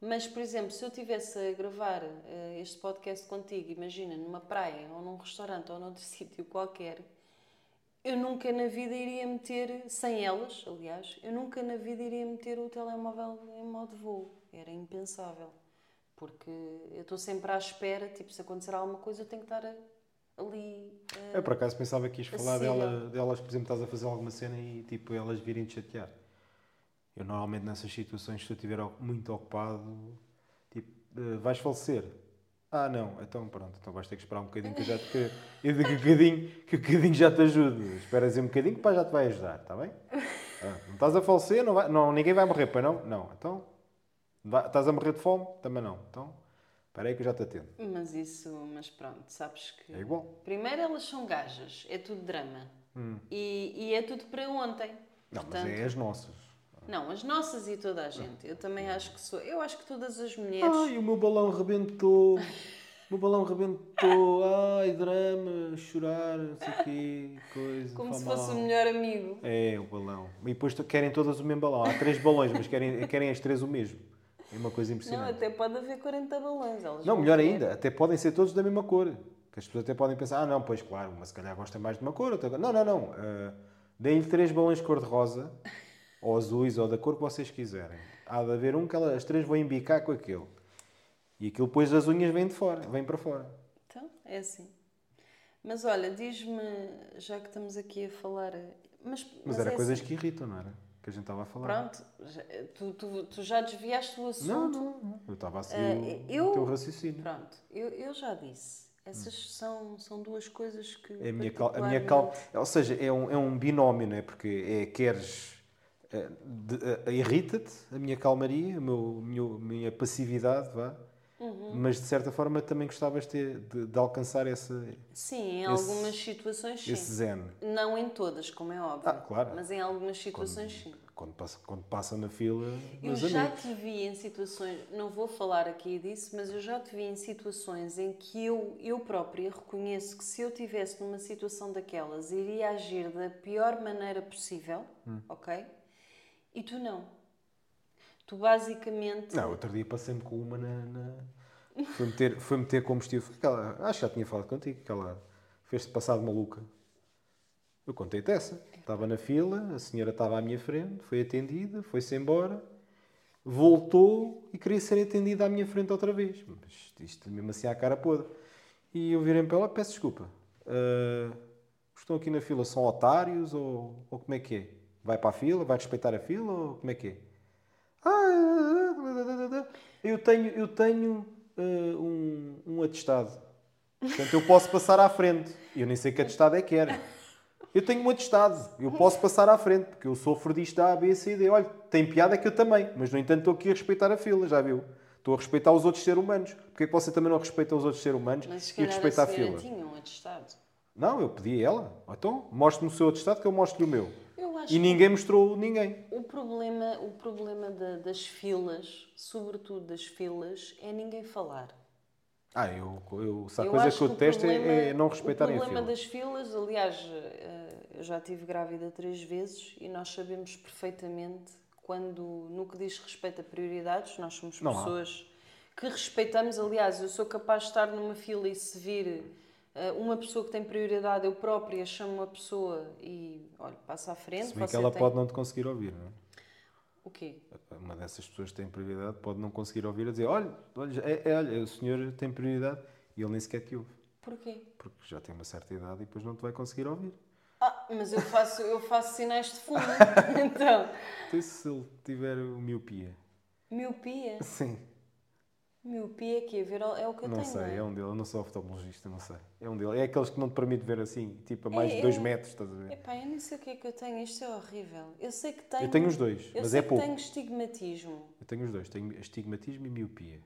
[0.00, 4.88] Mas, por exemplo, se eu estivesse a gravar eh, este podcast contigo, imagina, numa praia
[4.92, 6.98] ou num restaurante ou noutro sítio qualquer,
[8.02, 12.58] eu nunca na vida iria meter, sem elas, aliás, eu nunca na vida iria meter
[12.58, 14.30] o telemóvel em modo voo.
[14.52, 15.50] Era impensável.
[16.16, 16.50] Porque
[16.92, 19.74] eu estou sempre à espera, tipo, se acontecer alguma coisa, eu tenho que estar a-
[20.40, 20.92] ali.
[21.16, 24.06] eh, Eu por acaso pensava que ias falar dela, delas, por exemplo, estás a fazer
[24.06, 26.08] alguma cena e tipo elas virem te chatear.
[27.16, 29.82] Eu normalmente nessas situações, se eu estiver o- muito ocupado,
[30.70, 30.88] tipo,
[31.20, 32.04] eh, vais falecer.
[32.72, 35.04] Ah, não, então pronto, então vais ter que esperar um bocadinho que eu já te,
[35.10, 35.30] que,
[35.64, 37.82] eu digo que o bocadinho, que o bocadinho já te ajudo.
[37.96, 39.90] Esperas aí um bocadinho que pá, já te vai ajudar, está bem?
[40.62, 43.02] Ah, não estás a falecer, não, vai, não, ninguém vai morrer, pois não?
[43.06, 43.64] Não, então
[44.44, 45.46] vai- estás a morrer de fome?
[45.62, 45.98] Também não.
[46.10, 46.34] Então,
[46.90, 47.68] espera aí que eu já te atendo.
[47.78, 49.92] Mas isso, mas pronto, sabes que.
[49.92, 50.40] É igual.
[50.44, 52.70] Primeiro elas são gajas, é tudo drama.
[53.30, 54.90] E, e é tudo para ontem.
[54.90, 54.96] Hum.
[55.32, 56.34] Não, Portanto, mas é as nossas.
[56.88, 58.46] Não, as nossas e toda a gente.
[58.46, 59.38] Eu também acho que sou.
[59.40, 60.74] Eu acho que todas as mulheres.
[60.74, 62.36] Ai, o meu balão rebentou.
[62.36, 62.40] O
[63.10, 64.42] meu balão rebentou.
[64.80, 67.96] Ai, drama, chorar, não sei o quê, coisa.
[67.96, 68.56] como se fosse mal.
[68.56, 69.38] o melhor amigo.
[69.42, 70.28] É, o balão.
[70.42, 71.84] E depois querem todas o mesmo balão.
[71.84, 74.00] Há três balões, mas querem, querem as três o mesmo.
[74.52, 75.30] É uma coisa Não, impressionante.
[75.30, 76.82] até pode haver 40 balões.
[77.04, 77.52] Não, melhor querer.
[77.52, 79.14] ainda, até podem ser todos da mesma cor.
[79.52, 81.96] Que as pessoas até podem pensar, ah não, pois claro, uma se calhar gosta mais
[81.96, 82.56] de uma cor, outra...
[82.56, 83.12] Não, não, não.
[83.16, 83.52] ah,
[83.98, 85.50] Deem-lhe três balões cor-de-rosa,
[86.22, 87.98] ou azuis, ou da cor que vocês quiserem.
[88.26, 90.46] Há de haver um que as três vão embicar com aquele.
[91.38, 93.50] E aquilo depois as unhas vêm de fora, vêm para fora.
[93.86, 94.68] Então, é assim.
[95.64, 96.60] Mas olha, diz-me,
[97.18, 98.52] já que estamos aqui a falar.
[99.04, 100.06] Mas, Mas, era é coisas assim.
[100.06, 100.72] que irritam, não era?
[101.02, 101.66] Que a gente estava a falar.
[101.66, 102.42] Pronto, já-
[102.74, 104.48] tu, tu, tu já desviaste o assunto.
[104.48, 105.20] Não, não, não.
[105.26, 107.22] Eu estava a seguir Ah, o, eu- o teu raciocínio.
[107.22, 108.90] Pronto, eu, eu já disse.
[109.04, 111.12] Essas são, são duas coisas que.
[111.14, 114.16] É a minha, cal, a minha cal, ou seja, é um, é um binómio, não
[114.16, 114.22] é?
[114.22, 115.54] Porque é queres
[116.12, 116.28] eh,
[117.06, 120.94] eh, irrita-te a minha calmaria, a meu, minha, minha passividade, vá,
[121.74, 124.72] mas de certa forma também gostavas de, de- de alcançar esse,
[125.14, 126.92] Sim, em Esse- algumas situações sim.
[126.92, 127.42] esse zen.
[127.62, 129.08] Não em todas, como é óbvio.
[129.10, 129.52] Ah, claro.
[129.54, 130.94] Mas em algumas situações sim.
[131.14, 132.66] Quando passa, quando passa na fila,
[133.02, 133.60] Eu já amigos.
[133.60, 137.14] te vi em situações, não vou falar aqui disso, mas eu já te vi em
[137.16, 142.70] situações em que eu, eu própria reconheço que se eu estivesse numa situação daquelas, iria
[142.70, 145.20] agir da pior maneira possível, Hum.
[145.28, 145.62] ok?
[146.54, 147.04] E tu não.
[148.30, 149.34] Tu basicamente.
[149.34, 150.86] Não, outro dia passei-me com uma na.
[150.86, 151.84] na...
[151.96, 153.28] Foi, meter, foi meter combustível.
[153.34, 155.20] Aquela, acho que já tinha falado contigo, que ela
[155.64, 156.62] fez-te passar de maluca.
[157.84, 158.64] Eu contei-te essa.
[158.78, 162.62] Estava na fila, a senhora estava à minha frente, foi atendida, foi-se embora,
[163.44, 166.44] voltou e queria ser atendida à minha frente outra vez.
[166.46, 168.28] Mas isto mesmo assim à cara podre.
[168.94, 170.30] E eu virei para ela, peço desculpa.
[170.68, 171.36] ah,
[171.98, 174.68] estão aqui na fila são otários ou, ou como é que é?
[175.02, 177.29] Vai para a fila, vai respeitar a fila ou como é que é?
[178.04, 179.64] Ah,
[180.02, 183.32] eu tenho, eu tenho ah, um, um atestado.
[184.00, 185.54] Portanto, eu posso passar à frente.
[185.76, 186.98] Eu nem sei que atestado é que era.
[187.74, 188.68] Eu tenho um atestado.
[188.80, 191.50] Eu posso passar à frente, porque eu sofro disto da A, B, C e D.
[191.50, 192.88] Olha, tem piada que eu também.
[192.96, 194.82] Mas, no entanto, estou aqui a respeitar a fila, já viu?
[195.18, 196.54] Estou a respeitar os outros seres humanos.
[196.54, 199.26] Porquê que você também não respeita os outros seres humanos Mas e respeita a a
[199.26, 199.58] fila?
[199.58, 200.46] tinha um atestado.
[200.96, 201.92] Não, eu pedi a ela.
[202.10, 204.10] Então, mostre-me o seu atestado que eu mostro o meu.
[204.68, 206.04] E ninguém mostrou ninguém.
[206.10, 211.68] O problema, o problema da- das filas, sobretudo das filas, é ninguém falar.
[212.54, 215.08] Ah, eu, eu, se há Eu coisa que eu o detesto é- problema- é não
[215.08, 215.96] respeitarem O a problema fila.
[215.96, 222.22] das filas, aliás, eh, eu já estive grávida três vezes e nós sabemos perfeitamente quando,
[222.50, 224.74] no que diz respeito a prioridades, nós somos Não há.
[224.84, 225.26] pessoas
[225.76, 226.58] que respeitamos.
[226.58, 229.22] Aliás, eu sou capaz de estar numa fila e se vir
[229.92, 234.48] uma pessoa que tem prioridade, eu própria chamo uma pessoa e, olha, passa à frente.
[234.48, 236.10] Se bem que ela tem- pode não te conseguir ouvir, não é?
[237.04, 237.40] O quê?
[237.82, 241.22] Uma dessas pessoas que tem prioridade pode não conseguir ouvir a dizer: olha, olha, é,
[241.30, 242.80] é, olha, o senhor tem prioridade
[243.16, 243.90] e ele nem sequer te ouve.
[244.22, 244.62] Porquê?
[244.78, 247.12] Porque já tem uma certa idade e depois não te vai conseguir ouvir.
[247.60, 249.80] Ah, mas eu faço, eu faço sinais de fundo.
[250.44, 250.88] então,
[251.28, 253.16] Então, se ele tiver miopia?
[253.70, 254.38] miopia.
[254.42, 254.78] Sim.
[255.82, 257.46] Miopia que é ver é o que eu não tenho.
[257.46, 257.76] sei, não é?
[257.76, 258.06] é um dele.
[258.08, 259.36] Eu não sou oftalmologista, não sei.
[259.62, 259.98] É um dele.
[259.98, 262.20] É aqueles que não te permite ver assim, tipo a mais É, de 2 eu-
[262.22, 262.92] metros, estás a ver?
[262.92, 265.14] Epá, eu nem sei o que é que eu tenho, isto é horrível.
[265.18, 265.84] Eu sei que tenho.
[265.84, 267.02] Eu tenho os dois, eu mas sei é que pouco.
[267.02, 268.22] tenho estigmatismo.
[268.38, 270.40] Eu tenho os dois, tenho astigmatismo e miopia.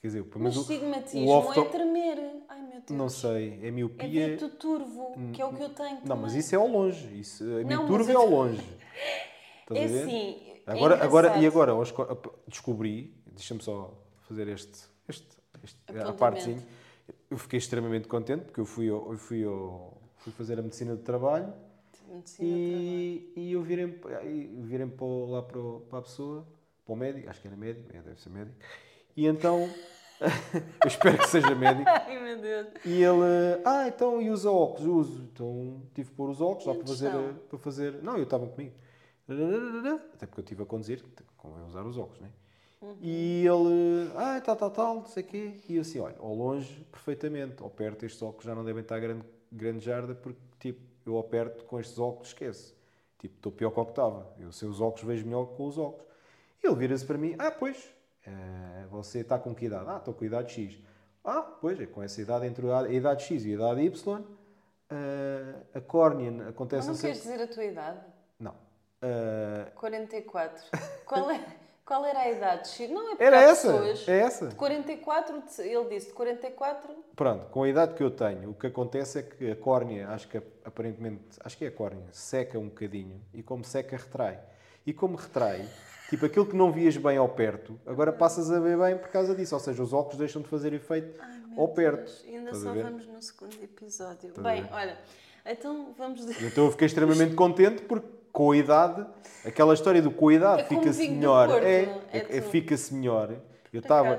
[0.00, 2.18] Quer dizer, pelo Mas menos o- estigmatismo o oftal- é tremer.
[2.48, 2.84] Ai meu Deus.
[2.90, 4.28] Não sei, é É miopia.
[4.28, 5.98] ver tudo turvo, que é o que eu tenho.
[6.06, 6.38] Não, mas também.
[6.38, 7.20] isso é ao longe.
[7.20, 8.56] Isso, a minha Não, mas é eu- ao longe.
[9.62, 10.02] Estás É a ver?
[10.02, 10.42] assim.
[10.66, 11.72] é Agora, agora, e agora
[12.48, 13.92] descobri, deixa-me só
[14.32, 15.28] fazer este, este,
[15.62, 16.62] este a partezinho.
[17.30, 21.02] Eu fiquei extremamente contente porque eu fui, eu fui, ao- fui fazer a medicina do
[21.02, 21.52] trabalho
[22.08, 22.86] Medicina do trabalho.
[22.86, 23.92] e, e eu virei-me
[24.92, 26.46] para, o- lá para, para a pessoa,
[26.84, 28.56] para o médico, acho que era médico, é, deve ser médico,
[29.16, 29.68] e então,
[30.84, 32.68] eu espero que seja médico, Ai meu Deus.
[32.84, 35.08] e ele, ah, então, e usa óculos?
[35.08, 35.22] Uso.
[35.32, 38.02] Então tive que pôr os óculos lá E para fazer, para fazer.
[38.02, 38.74] Não, eu estava comigo.
[40.14, 41.02] Até porque eu estive a conduzir,
[41.36, 42.30] convém usar os óculos, não é?
[42.82, 42.96] Uhum.
[43.00, 45.54] E ele, ah, tal, tal, tal, não sei o quê.
[45.68, 47.62] E eu assim, olha, ao longe, perfeitamente.
[47.62, 51.22] Ao perto, estes óculos já não devem estar grande, grande jarda, porque, tipo, eu ao
[51.22, 52.74] perto, com estes óculos, esquece.
[53.18, 54.26] Tipo, estou pior que o que estava.
[54.38, 56.04] Eu sem os óculos vejo melhor que com os óculos.
[56.62, 57.88] E ele vira-se para mim, ah, pois,
[58.26, 59.88] eh, você está com que idade?
[59.88, 60.78] Ah, estou com a idade X.
[61.24, 64.24] Ah, pois, é com essa idade, entre a idade X e a idade Y,
[64.90, 67.02] eh, a córnea Mas acontece não assim.
[67.06, 68.00] queres dizer a tua idade?
[68.40, 68.56] Não.
[69.00, 70.64] Eh, 44.
[71.06, 71.44] Qual, é,
[71.84, 72.88] qual era a idade?
[72.88, 74.08] Não, é era essa, pessoas...
[74.08, 74.46] é essa.
[74.48, 76.94] De 44, de- ele disse de 44.
[77.16, 80.28] Pronto, com a idade que eu tenho, o que acontece é que a córnea, acho
[80.28, 84.38] que aparentemente, acho que é a córnea, seca um bocadinho e como seca, retrai.
[84.86, 85.68] E como retrai,
[86.08, 89.34] tipo aquilo que não vias bem ao perto, agora passas a ver bem por causa
[89.34, 89.54] disso.
[89.54, 91.20] Ou seja, os óculos deixam de fazer efeito
[91.56, 92.04] ao perto.
[92.04, 94.28] Deus, ainda só vamos no segundo episódio.
[94.30, 94.98] Estás Bem, olha,
[95.44, 96.24] então vamos.
[96.40, 99.06] Então eu fiquei extremamente contente porque com a idade,
[99.44, 101.48] aquela história do com a idade É fica-se melhor.
[101.48, 103.36] Porto, é, é, É é- fica-se melhor.
[103.72, 104.18] Eu estava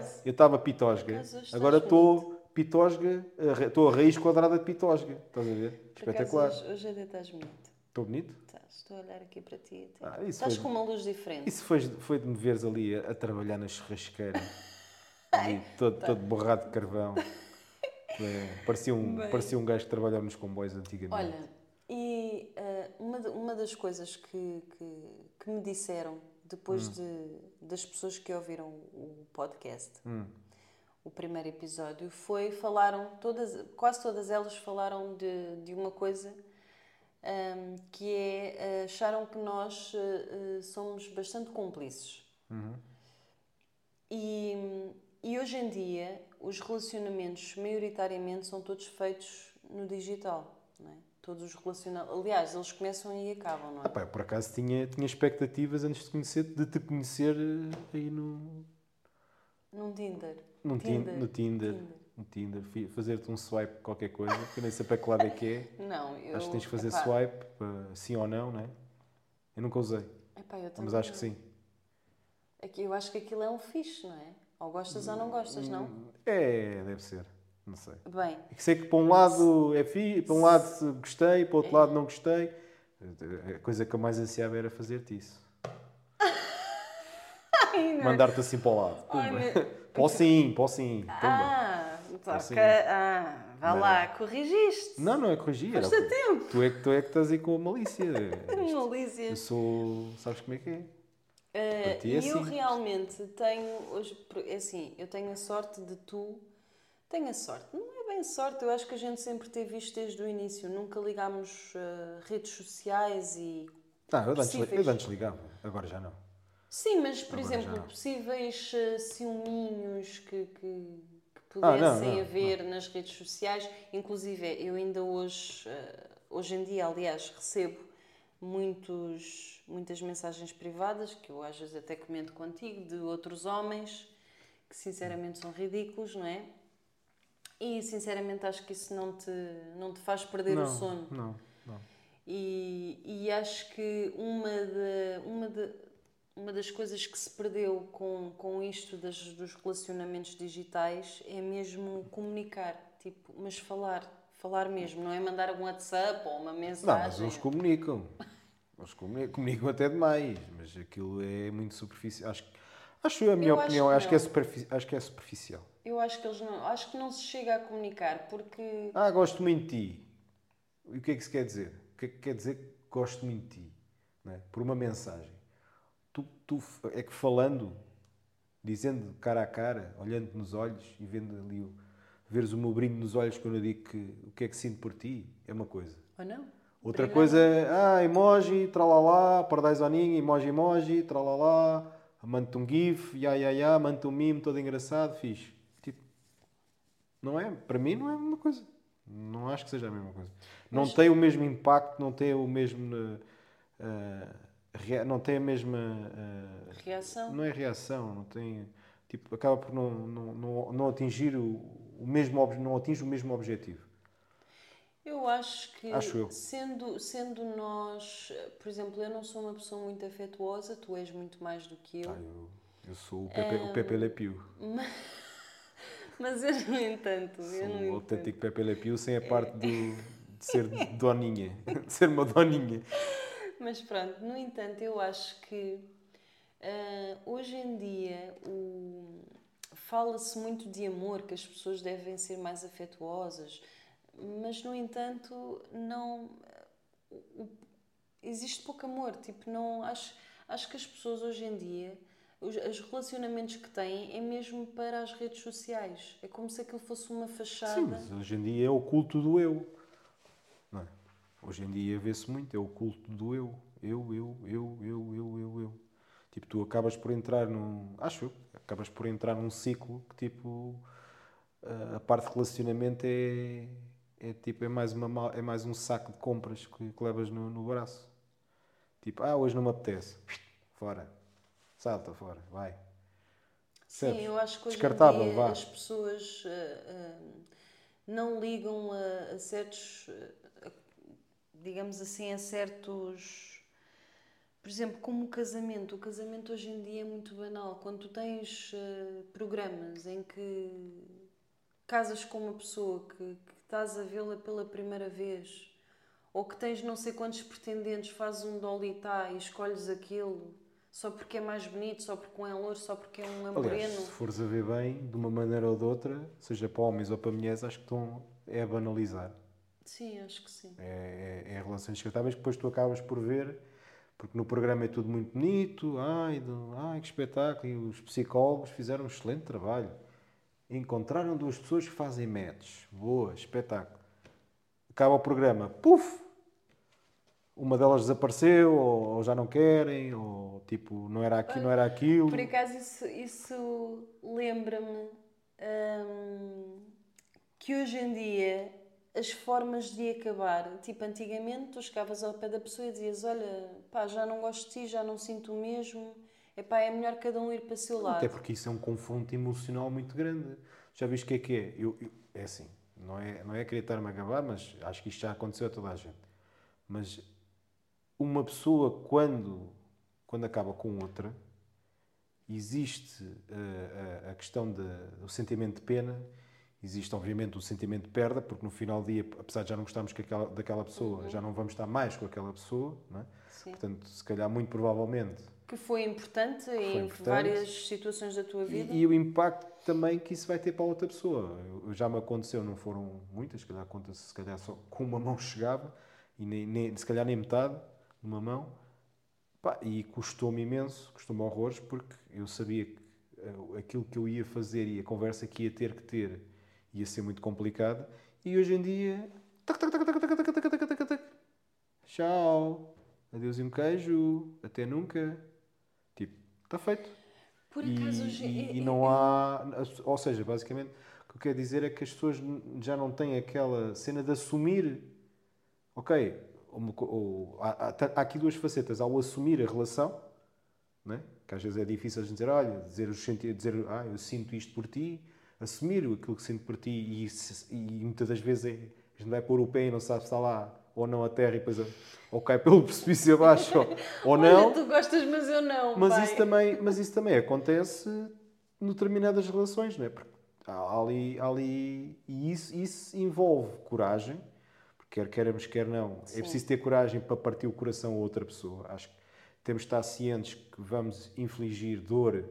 [0.55, 1.21] eu pitosga,
[1.53, 3.25] agora estou pitosga,
[3.65, 5.13] estou a raiz quadrada de pitosga.
[5.27, 5.71] Estás a ver?
[5.71, 6.49] Por acaso, Espetacular.
[6.49, 7.71] Hoje, hoje até estás bonito.
[7.87, 8.33] Estou bonito?
[8.47, 9.91] Estás, estou a olhar aqui para ti.
[10.01, 11.47] Ah, estás foi- com uma luz diferente.
[11.47, 14.39] Isso foi, foi de me veres ali a, a trabalhar na churrasqueira,
[15.31, 17.15] ali, todo, todo borrado de carvão.
[18.21, 19.29] É, parecia, um, Bem.
[19.31, 21.15] parecia um gajo que trabalhava nos comboios antigamente.
[21.35, 21.49] Olha,
[23.23, 25.09] de- uma das coisas que, que,
[25.39, 29.91] que me disseram depois de, das pessoas que ouviram o podcast,
[31.03, 36.33] o primeiro episódio, foi falaram, todas, quase todas elas falaram de, de uma coisa
[37.23, 42.23] ahm, que é acharam que nós ah, somos bastante cúmplices.
[44.11, 44.53] E,
[45.23, 50.52] e hoje em dia, os relacionamentos, maioritariamente, são todos feitos no digital?
[51.23, 52.19] Todos os relacionamentos.
[52.19, 53.85] Aliás, eles começam e acabam, não é?
[53.85, 58.09] Ah, pá, por acaso tinha, tinha expectativas antes de, conhecer, de te conhecer eh, aí
[58.09, 58.65] no,
[59.71, 60.37] Num Tinder.
[60.65, 61.17] no Tinder.
[61.17, 61.81] No Tinder.
[62.17, 62.89] No Tinder.
[62.89, 65.67] Fazer-te um swipe qualquer coisa, que eu nem sei para que lado é que é.
[65.87, 66.35] Não, eu.
[66.35, 68.69] Acho que tens que fazer epá, swipe, para sim ou não, não é?
[69.55, 70.05] Eu nunca usei,
[70.35, 71.37] epá, eu mas também acho que sim.
[72.77, 74.33] Eu acho que aquilo é um fixe, não é?
[74.59, 75.89] Ou gostas ou não gostas, não?
[76.25, 77.25] É, deve ser.
[77.65, 77.93] Não sei.
[78.09, 81.53] Bem, É que sei que para um lado é fi, para um lado gostei, para
[81.53, 82.51] o outro lado não gostei.
[83.55, 85.41] A coisa que eu mais ansiava era fazer-te isso.
[88.03, 89.03] Mandar-te assim para o lado.
[89.07, 89.39] Pumba.
[89.39, 91.01] meu- Para o sim, para o sim.
[91.01, 91.13] Tumba.
[91.21, 92.55] Ah, Assim.
[92.55, 92.85] toca.
[92.87, 93.79] Ah, vá Não.
[93.79, 94.99] lá, corrigiste.
[95.01, 95.73] Não, não é corrigir.
[95.73, 96.45] Foste a tempo.
[96.51, 98.05] Tu é, que, tu é que estás aí com a malícia.
[98.57, 99.39] Eu Malícias.
[99.39, 100.11] sou.
[100.17, 100.73] Sabes como é que é?
[100.75, 100.87] Uh,
[101.55, 102.49] é e eu simples.
[102.49, 106.39] realmente tenho, hoje, é assim, eu tenho a sorte de tu,
[107.13, 109.93] tenho a sorte, não é bem sorte, eu acho que a gente sempre teve isto
[109.93, 113.69] desde o início, nunca ligámos uh, redes sociais e...
[114.11, 116.11] Não, eu de antes, eu antes ligava, agora já não.
[116.67, 117.87] Sim, mas, por Agora exemplo, não.
[117.87, 121.03] possíveis uh, ciúminhos que, que,
[121.51, 126.55] que Ah, não, pudessem não, haver nas redes sociais, inclusive eu ainda hoje, uh, hoje
[126.55, 127.79] em dia, aliás, recebo
[128.41, 134.09] muitos, muitas mensagens privadas, que eu às vezes até comento contigo, de outros homens
[134.67, 136.43] que sinceramente são ridículos, não é?
[137.63, 139.31] E sinceramente acho que isso não te,
[139.77, 141.07] não te faz perder não, o sono.
[141.09, 141.79] Não, não.
[142.27, 145.69] E, e acho que uma, de, uma, de,
[146.35, 152.05] uma das coisas que se perdeu com, com isto das, dos relacionamentos digitais é mesmo
[152.11, 157.01] comunicar, tipo, mas falar, falar mesmo, não é mandar um WhatsApp ou uma Não, mensagem.
[157.03, 158.05] mas uns comunicam.
[158.77, 162.31] Uns comunicam, até demais, mas aquilo é muito superficial.
[162.31, 162.43] Acho,
[163.01, 164.77] acho a minha Eu opinião, acho que, é não.
[164.77, 165.65] acho que é superficial.
[165.85, 169.43] Eu acho que eles não, acho que não se chega a comunicar porque Ah, gosto
[169.43, 170.07] muito de ti.
[170.85, 171.73] E o que é que isso quer dizer?
[171.93, 173.73] O que é que quer dizer que gosto muito de ti?
[174.27, 174.39] É?
[174.51, 175.31] Por uma mensagem.
[176.13, 176.59] Tu, tu,
[176.93, 177.75] é que falando,
[178.63, 181.73] dizendo cara a cara, olhando nos olhos e vendo ali o,
[182.29, 184.79] veres o meu brilho nos olhos quando eu digo que o que é que sinto
[184.79, 185.97] por ti, é uma coisa.
[186.17, 186.45] ou não?
[186.81, 191.89] Outra coisa é, ah, emoji, tralalá, pardais ao ninho, emoji, emoji, tralalá,
[192.21, 195.52] mando-te um gif, ya, ya, ya, mando-te um mimo todo engraçado, fixe.
[197.23, 198.61] Não é, para mim não é a mesma coisa.
[199.07, 200.29] Não acho que seja a mesma coisa.
[200.71, 203.19] Não tem o mesmo impacto, não tem o mesmo,
[203.79, 204.27] eh,
[204.75, 205.77] rea- não tem a mesma,
[206.17, 207.31] eh, Reação?
[207.33, 208.67] não é reação, não tem,
[209.09, 211.61] tipo, acaba por não, não, não, não atingir o,
[211.99, 213.81] o mesmo, não atinge o mesmo objetivo.
[215.05, 216.29] Eu acho que, Acho eu.
[216.31, 221.43] Sendo, sendo nós, por exemplo, eu não sou uma pessoa muito afetuosa, tu és muito
[221.43, 222.49] mais do que eu, Ah, eu,
[222.89, 224.41] eu sou o Pepe, o Pepe Le Pew.
[226.19, 229.51] Mas eu, no entanto, eu, Sou no entanto, autêntico Pepe Le Pew sem a parte
[229.53, 231.55] do, de ser doninha.
[231.85, 232.81] De ser uma doninha.
[233.59, 235.79] mas pronto, no entanto, eu acho que
[236.61, 239.21] ah, hoje em dia o-
[239.73, 243.61] fala-se muito de amor, que as pessoas devem ser mais afetuosas,
[244.41, 246.29] mas no entanto, não.
[247.11, 247.47] o-
[248.21, 249.15] existe pouco amor.
[249.17, 250.13] Tipo, não acho,
[250.47, 251.97] acho que as pessoas hoje em dia,
[252.43, 256.17] os, os relacionamentos que têm é mesmo para as redes sociais.
[256.21, 257.73] É como se aquilo fosse uma fachada.
[257.73, 259.67] Sim, mas hoje em dia é o culto do eu.
[260.71, 260.87] Não é?
[261.41, 263.53] Hoje em dia vê-se muito, é o culto do eu.
[263.81, 265.73] Eu, eu, eu, eu, eu, eu, eu.
[266.31, 267.93] Tipo, tu acabas por entrar num.
[267.97, 270.75] Acho eu, acabas por entrar num ciclo que tipo.
[271.95, 273.67] a- parte de relacionamento é.
[274.19, 277.49] É tipo, é mais, uma, é mais um saco de compras que, que levas no,
[277.49, 278.09] no braço.
[279.01, 280.17] Tipo, ah, hoje não me apetece.
[280.75, 281.11] Fora.
[281.83, 282.73] Salta fora, vai.
[283.85, 287.21] Sim, eu acho que hoje Descartável, dia as pessoas ah, ah,
[288.07, 290.07] não ligam a, a certos,
[290.65, 290.71] a-
[291.53, 293.61] digamos assim, a certos.
[294.61, 295.95] Por exemplo, como o casamento.
[295.95, 297.77] O casamento hoje em dia é muito banal.
[297.83, 298.73] Quando tu tens
[299.33, 301.03] programas em que
[301.85, 305.69] casas com uma pessoa que, que estás a vê-la pela primeira vez,
[306.31, 310.62] ou que tens não sei quantos pretendentes, fazes um dolitá e escolhes aquilo
[310.93, 313.51] só porque é mais bonito, só porque um é louro, só porque é um é
[313.51, 314.01] Aliás, moreno.
[314.05, 317.17] se fores a ver bem, de uma maneira ou de outra, seja para homens ou
[317.17, 319.31] para mulheres, acho que estão é a banalizar.
[319.85, 320.73] Sim, acho que sim.
[320.77, 323.59] É, é, é relações descartáveis que depois tu acabas por ver,
[324.17, 328.69] porque no programa é tudo muito bonito, ai, do- ai que espetáculo, e os psicólogos
[328.71, 329.91] fizeram um excelente trabalho.
[330.69, 332.85] Encontraram duas pessoas que fazem match.
[332.91, 333.99] Boa, espetáculo.
[334.89, 336.22] Acaba o programa, puf!
[337.55, 341.85] Uma delas desapareceu, ou, ou já não querem, ou tipo, não era aqui, não era
[341.85, 342.29] aquilo.
[342.29, 345.09] Por acaso isso, isso lembra-me
[345.61, 346.79] hum,
[347.59, 348.71] que hoje em dia
[349.15, 353.69] as formas de acabar, tipo antigamente tu chegavas ao pé da pessoa e dizias, olha,
[353.91, 356.15] pá, já não gosto de ti, já não sinto o mesmo,
[356.57, 358.17] epá, é melhor cada um ir para o seu lado.
[358.17, 360.57] Até porque isso é um confronto emocional muito grande.
[360.95, 361.73] Já viste o que é que é?
[361.77, 365.09] Eu, eu- é assim, não é, não é querer estar-me a gabar, mas acho que
[365.09, 366.17] isto já aconteceu a toda a gente.
[366.87, 367.21] Mas
[368.19, 369.69] uma pessoa, quando,
[370.25, 371.33] quando acaba com outra,
[372.49, 376.21] existe eh, a, a questão do sentimento de pena,
[376.83, 379.83] existe obviamente o sentimento de perda, porque no final do dia, apesar de já não
[379.83, 383.25] gostarmos que aquela- daquela pessoa, já não vamos estar mais com aquela pessoa, é?
[383.63, 387.29] Portanto, se calhar, muito provavelmente, Que foi importante em importante.
[387.29, 388.91] várias situações da tua vida.
[388.93, 391.57] E, e o impacto também que isso vai ter para a outra pessoa.
[391.65, 395.19] Eu- já me aconteceu, não foram muitas, se calhar conta-se, se calhar só com uma
[395.19, 395.95] mão chegava,
[396.37, 397.79] e nem, nem- se calhar nem metade,
[398.23, 398.73] numa mão.
[399.61, 402.97] Pá, e custou-me imenso, custou-me horrores, porque eu sabia que
[403.39, 406.41] eh, aquilo que eu ia fazer e a conversa que ia ter que ter
[406.93, 408.09] ia ser muito complicada.
[408.45, 409.29] E hoje em dia,
[409.65, 411.21] tac, tac, tac, tac, tac, tac, tac, tac, tac,
[412.05, 412.95] tchau,
[413.31, 415.37] adeus e um queijo, até nunca.
[416.15, 417.09] Tipo, está feito.
[417.71, 419.65] Por E, acaso hoje e- e é- não há.
[420.05, 422.37] Ou seja, basicamente, o que eu quero dizer é que as pessoas
[422.81, 425.01] já não têm aquela cena de assumir.
[425.95, 426.33] Ok,
[426.97, 428.99] ou- há, há- aqui duas facetas.
[429.01, 430.19] Há o assumir a relação,
[431.05, 431.21] né?
[431.47, 433.09] que às vezes é difícil a gente dizer, olha, dizer,
[433.53, 435.21] dizer ah, eu sinto isto por ti,
[435.59, 437.27] assumir aquilo que sinto por ti e,
[437.71, 438.69] e muitas das vezes é,
[439.15, 441.29] a gente vai pôr o pé e não sabe se está lá ou não a
[441.29, 441.79] terra e depois
[442.31, 443.87] ou cai pelo precipício abaixo ou,
[444.31, 444.65] ou não.
[444.67, 445.97] Olha, tu gostas, mas eu não.
[445.97, 446.23] Mas pai.
[446.25, 448.09] isso, também, mas isso também acontece
[448.81, 450.09] em determinadas relações, não é?
[450.09, 450.29] Porque
[450.67, 454.39] há ali, há ali e isso, isso envolve coragem,
[455.13, 456.39] quer queiramos, quer não, Sim.
[456.39, 458.87] é preciso ter coragem para partir o coração a outra pessoa.
[458.89, 459.15] Acho que
[459.63, 462.43] temos de estar cientes que vamos infligir dor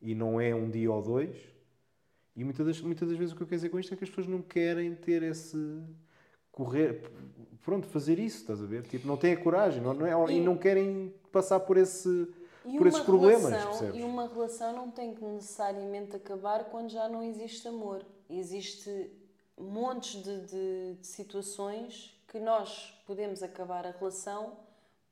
[0.00, 1.36] e não é um dia ou dois.
[2.34, 4.02] E muitas das, muitas das vezes o que eu quero dizer com isto é que
[4.02, 5.56] as pessoas não querem ter esse
[6.50, 7.08] correr,
[7.64, 8.82] pronto, fazer isso, estás a ver?
[8.82, 12.26] Tipo, não têm a coragem não, não é, e, E- não querem passar por esse
[12.78, 14.00] por esses problemas, relação- percebes?
[14.00, 18.04] E uma relação não tem que necessariamente acabar quando já não existe amor.
[18.28, 19.10] Existe
[19.58, 24.56] montes de, de- de situações que nós podemos acabar a relação